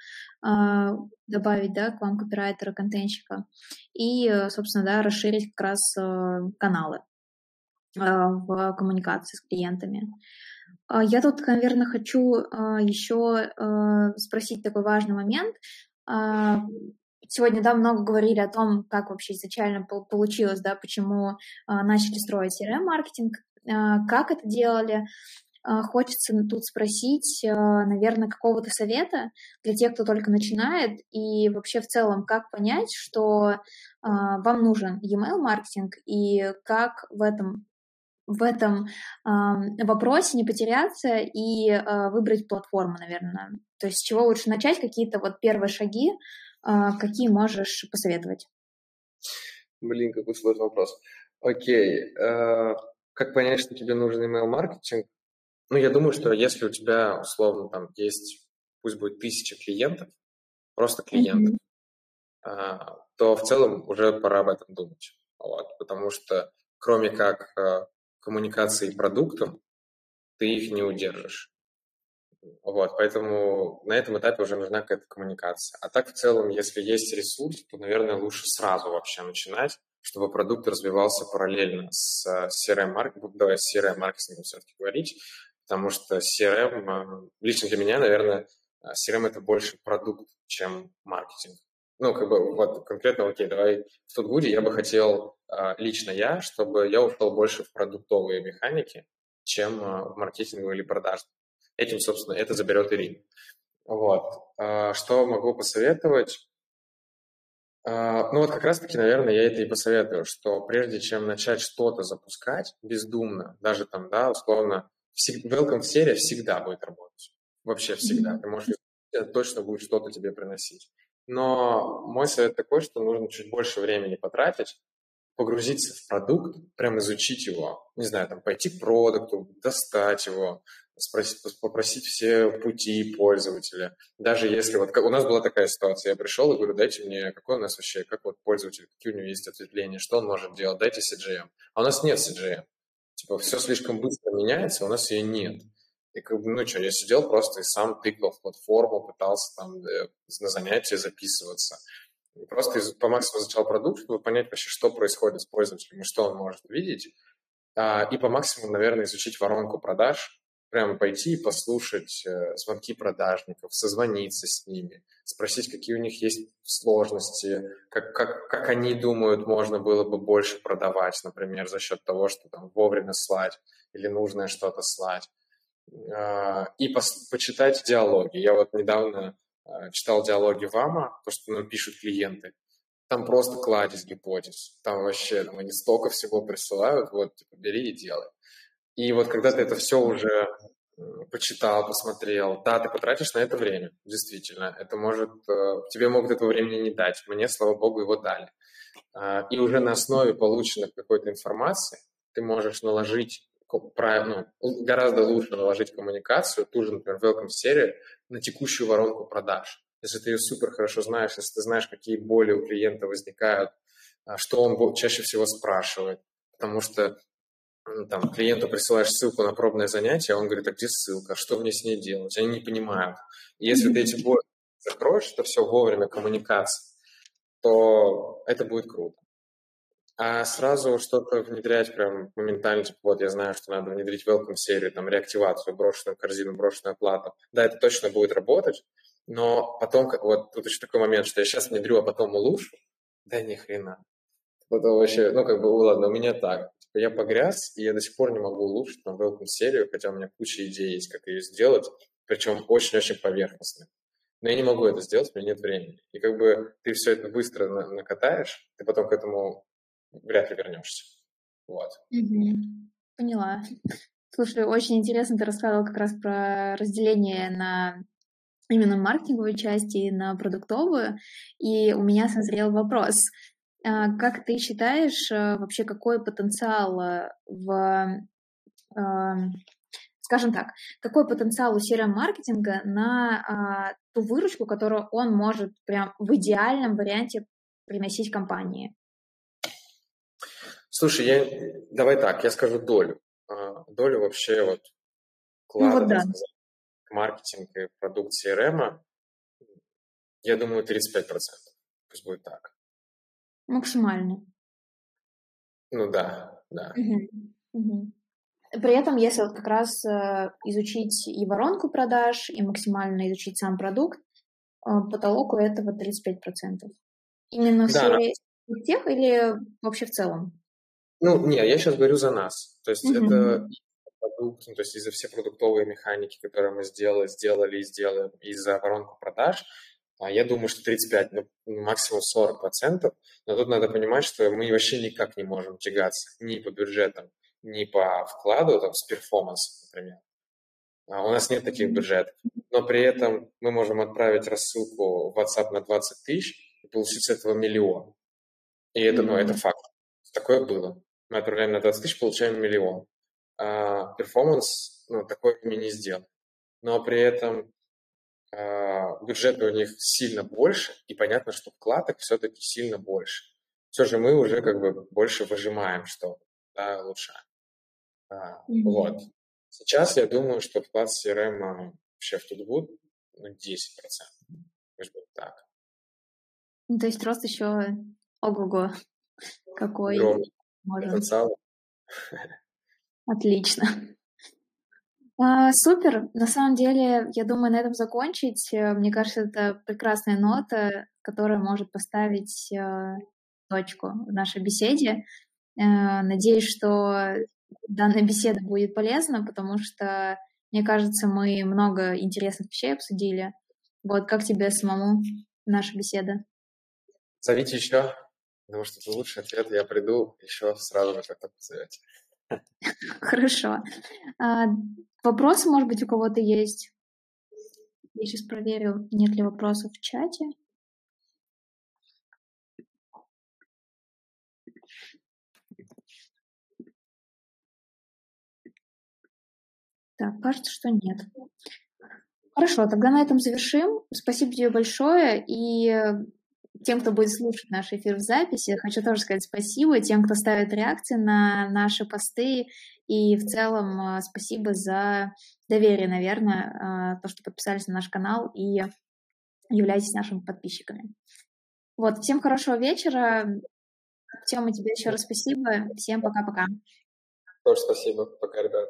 [0.45, 0.89] э,
[1.27, 3.45] добавить, да, к вам копирайтера, контентщика,
[3.93, 6.99] и, собственно, да, расширить как раз э, каналы
[7.97, 10.01] э, в коммуникации с клиентами.
[10.01, 10.09] А
[10.89, 15.55] я тут, наверное, хочу э, еще э, спросить такой важный момент
[16.07, 16.59] а,
[17.27, 23.33] сегодня, да, много говорили о том, как вообще изначально получилось, да, почему начали строить CRM-маркетинг,
[24.07, 25.05] как это делали.
[25.63, 29.31] Хочется тут спросить, наверное, какого-то совета
[29.63, 33.55] для тех, кто только начинает, и вообще в целом, как понять, что
[34.03, 37.65] вам нужен e-mail маркетинг и как в этом
[38.27, 39.29] в этом э,
[39.83, 43.51] вопросе не потеряться и э, выбрать платформу, наверное.
[43.79, 46.11] То есть с чего лучше начать, какие-то вот первые шаги,
[46.63, 48.47] а, какие можешь посоветовать?
[49.81, 50.97] Блин, какой сложный вопрос.
[51.41, 52.15] Окей.
[52.17, 52.73] Э,
[53.13, 55.05] как понять, что тебе нужен email-маркетинг?
[55.69, 58.47] Ну, я думаю, что если у тебя, условно, там есть,
[58.81, 60.09] пусть будет тысяча клиентов,
[60.75, 61.55] просто клиентов,
[62.45, 62.97] mm-hmm.
[63.17, 65.17] то в целом уже пора об этом думать.
[65.39, 67.51] Вот, потому что кроме как
[68.25, 69.61] коммуникации продуктом,
[70.37, 71.51] ты их не удержишь.
[72.63, 75.77] Вот, поэтому на этом этапе уже нужна какая-то коммуникация.
[75.81, 80.67] А так в целом, если есть ресурс, то, наверное, лучше сразу вообще начинать, чтобы продукт
[80.67, 85.15] развивался параллельно с CRM-маркетингом, давай с CRM-маркетингом все-таки говорить,
[85.63, 88.47] потому что CRM, э, лично для меня, наверное,
[88.83, 91.57] э, CRM– это больше продукт, чем маркетинг.
[91.99, 96.41] Ну, как бы, вот конкретно, окей, давай в Тутгуде я бы хотел, э, лично я,
[96.41, 99.05] чтобы я ушел больше в продуктовые механики,
[99.43, 101.31] чем в маркетинговые или продажные.
[101.77, 103.19] Этим, собственно, это заберет Ирина.
[103.85, 104.25] Вот.
[104.57, 106.49] А, что могу посоветовать?
[107.83, 112.01] А, ну вот как раз-таки, наверное, я это и посоветую, что прежде чем начать что-то
[112.03, 114.89] запускать бездумно, даже там, да, условно,
[115.45, 117.31] welcome серия всегда будет работать.
[117.63, 118.37] Вообще всегда.
[118.39, 118.75] Ты можешь
[119.11, 120.91] это точно будет что-то тебе приносить.
[121.27, 124.79] Но мой совет такой, что нужно чуть больше времени потратить,
[125.35, 130.63] погрузиться в продукт, прям изучить его, не знаю, там пойти к продукту, достать его,
[130.97, 133.95] спросить, попросить все пути пользователя.
[134.17, 137.57] Даже если вот у нас была такая ситуация, я пришел и говорю, дайте мне, какой
[137.57, 140.79] у нас вообще, как вот пользователь, какие у него есть ответвления, что он может делать,
[140.79, 141.49] дайте CGM.
[141.73, 142.63] А у нас нет CGM.
[143.15, 145.61] Типа все слишком быстро меняется, у нас ее нет.
[146.15, 149.75] И как бы, ну что, я сидел просто и сам тыкал в платформу, пытался там
[149.85, 150.07] э,
[150.39, 151.77] на занятия записываться.
[152.35, 156.29] И просто по максимуму изучал продукт, чтобы понять вообще, что происходит с пользователем и что
[156.29, 157.13] он может видеть.
[157.75, 163.73] А, и по максимуму, наверное, изучить воронку продаж, прямо пойти и послушать э, звонки продажников,
[163.73, 169.79] созвониться с ними, спросить, какие у них есть сложности, как, как, как они думают, можно
[169.79, 173.59] было бы больше продавать, например, за счет того, что там вовремя слать
[173.91, 175.29] или нужное что-то слать.
[175.91, 178.37] Э, и пос, почитать диалоги.
[178.37, 182.53] Я вот недавно э, читал диалоги ВАМа, то, что нам пишут клиенты.
[183.07, 184.77] Там просто кладезь гипотез.
[184.83, 188.27] Там вообще там они столько всего присылают, вот, типа, бери и делай.
[188.95, 190.47] И вот когда ты это все уже
[191.29, 194.75] почитал, посмотрел, да, ты потратишь на это время, действительно.
[194.79, 197.21] Это может, э, тебе могут этого времени не дать.
[197.27, 198.49] Мне, слава богу, его дали.
[199.13, 201.99] А, и уже на основе полученной какой-то информации
[202.33, 203.47] ты можешь наложить
[203.95, 207.93] правильно, ну, гораздо лучше наложить коммуникацию, ту же, например, welcome серию,
[208.29, 209.83] на текущую воронку продаж.
[210.01, 213.71] Если ты ее супер хорошо знаешь, если ты знаешь, какие боли у клиента возникают,
[214.25, 216.19] а, что он чаще всего спрашивает,
[216.51, 217.17] потому что
[218.09, 221.71] там, клиенту присылаешь ссылку на пробное занятие, а он говорит, а где ссылка, что мне
[221.71, 222.37] с ней делать?
[222.37, 223.17] Они не понимают.
[223.59, 224.41] И если ты эти боли
[224.79, 226.95] закроешь, это все вовремя коммуникации,
[227.61, 229.17] то это будет круто.
[230.17, 234.91] А сразу что-то внедрять прям моментально, типа, вот я знаю, что надо внедрить welcome серию,
[234.93, 237.33] там, реактивацию, брошенную корзину, брошенную оплату.
[237.51, 238.83] Да, это точно будет работать,
[239.27, 242.77] Но потом, вот тут еще такой момент, что я сейчас внедрю, а потом улучшу,
[243.25, 244.01] да ни хрена.
[244.69, 246.71] Потом вообще, ну, как бы, ладно, у меня так.
[246.79, 250.09] Типа, я погряз, и я до сих пор не могу улучшить там welcome серию, хотя
[250.11, 251.89] у меня куча идей есть, как ее сделать,
[252.25, 253.87] причем очень-очень поверхностно.
[254.41, 255.99] Но я не могу это сделать, у меня нет времени.
[256.13, 259.65] И как бы ты все это быстро накатаешь, ты потом к этому
[260.23, 261.03] вряд ли вернешься.
[261.67, 261.89] Вот.
[262.11, 262.59] Угу.
[263.17, 263.63] Поняла.
[264.31, 268.03] Слушай, очень интересно, ты рассказывал как раз про разделение на
[268.69, 271.17] именно маркетинговую часть и на продуктовую.
[271.59, 273.29] И у меня созрел вопрос.
[273.85, 278.21] А, как ты считаешь, э, вообще какой потенциал э, в,
[280.21, 286.33] скажем так, какой потенциал у CRM-маркетинга на а, ту выручку, которую он может прям в
[286.35, 287.45] идеальном варианте
[287.85, 288.95] приносить компании?
[290.97, 293.19] Слушай, я, давай так, я скажу долю.
[293.49, 294.79] А, долю вообще вот
[295.67, 296.23] вклада, ну, вот да.
[297.11, 298.97] маркетинг и продукт CRM,
[300.43, 301.25] я думаю, 35%.
[302.09, 302.73] Пусть будет так.
[303.67, 304.45] Максимально.
[305.91, 306.93] Ну да, да.
[306.95, 307.49] Угу.
[307.73, 308.11] Угу.
[308.81, 313.77] При этом, если вот как раз э, изучить и воронку продаж, и максимально изучить сам
[313.77, 314.19] продукт,
[314.87, 316.89] э, потолок у этого 35%.
[317.49, 317.99] Именно в да.
[317.99, 318.31] сфере
[318.85, 320.61] тех или вообще в целом?
[321.25, 322.79] Ну, не, я сейчас говорю за нас.
[322.83, 323.25] То есть угу.
[323.25, 323.67] это
[324.19, 328.53] продукт, ну, то есть из-за все продуктовые механики, которые мы сделали, сделали и сделаем, и
[328.53, 329.65] за воронку продаж,
[330.19, 333.13] а я думаю, что 35, ну, максимум 40 процентов.
[333.47, 337.31] Но тут надо понимать, что мы вообще никак не можем тягаться ни по бюджетам,
[337.63, 340.19] ни по вкладу, там, с перформансом, например.
[341.07, 342.35] А у нас нет таких бюджетов.
[342.69, 347.31] Но при этом мы можем отправить рассылку в WhatsApp на 20 тысяч и получить с
[347.31, 348.13] этого миллион.
[348.93, 349.81] И это, ну, это факт.
[350.33, 351.01] Такое было.
[351.29, 353.05] Мы отправляем на 20 тысяч, получаем миллион.
[353.57, 356.25] А перформанс, ну, такой мы не сделаем.
[356.81, 357.73] Но при этом
[358.51, 363.43] а, бюджеты у них сильно больше, и понятно, что вкладок все-таки сильно больше.
[363.89, 366.37] Все же мы уже как бы больше выжимаем что
[366.75, 367.33] да, лучше.
[368.29, 368.83] А, mm-hmm.
[368.83, 369.21] Вот.
[369.69, 372.89] Сейчас я думаю, что вклад CRM а, вообще в Тутгуд
[373.37, 373.55] ну, 10%.
[374.97, 375.65] Может быть так.
[376.87, 377.95] Ну, то есть рост еще
[378.41, 378.91] ого-го.
[379.75, 380.17] Какой
[380.87, 381.55] Потенциал.
[383.25, 383.83] Отлично.
[385.37, 386.29] А, супер.
[386.33, 388.69] На самом деле, я думаю, на этом закончить.
[388.71, 393.17] Э, мне кажется, это прекрасная нота, которая может поставить э,
[393.69, 395.25] точку в нашей беседе.
[395.77, 397.35] Э, надеюсь, что
[397.89, 400.39] данная беседа будет полезна, потому что,
[400.71, 403.51] мне кажется, мы много интересных вещей обсудили.
[404.03, 405.21] Вот как тебе самому
[405.65, 406.45] наша беседа?
[407.41, 408.13] Зовите еще,
[408.65, 409.71] потому что лучший ответ.
[409.71, 411.99] Я приду еще сразу же, как-то позовете.
[413.21, 413.83] Хорошо.
[414.39, 414.65] А,
[415.23, 416.91] вопросы, может быть, у кого-то есть?
[418.13, 420.45] Я сейчас проверю, нет ли вопросов в чате.
[430.17, 431.17] Так, кажется, что нет.
[432.55, 434.01] Хорошо, тогда на этом завершим.
[434.13, 435.43] Спасибо тебе большое.
[435.45, 435.89] И
[436.85, 440.71] тем, кто будет слушать наш эфир в записи, хочу тоже сказать спасибо тем, кто ставит
[440.71, 442.67] реакции на наши посты.
[443.07, 445.31] И в целом а, спасибо за
[445.67, 448.81] доверие, наверное, а, то, что подписались на наш канал и
[449.69, 451.13] являетесь нашими подписчиками.
[451.97, 453.47] Вот, всем хорошего вечера.
[454.47, 455.87] Тема, тебе еще раз спасибо.
[455.95, 456.65] Всем пока-пока.
[457.63, 458.25] Тоже спасибо.
[458.25, 458.87] Пока, ребят.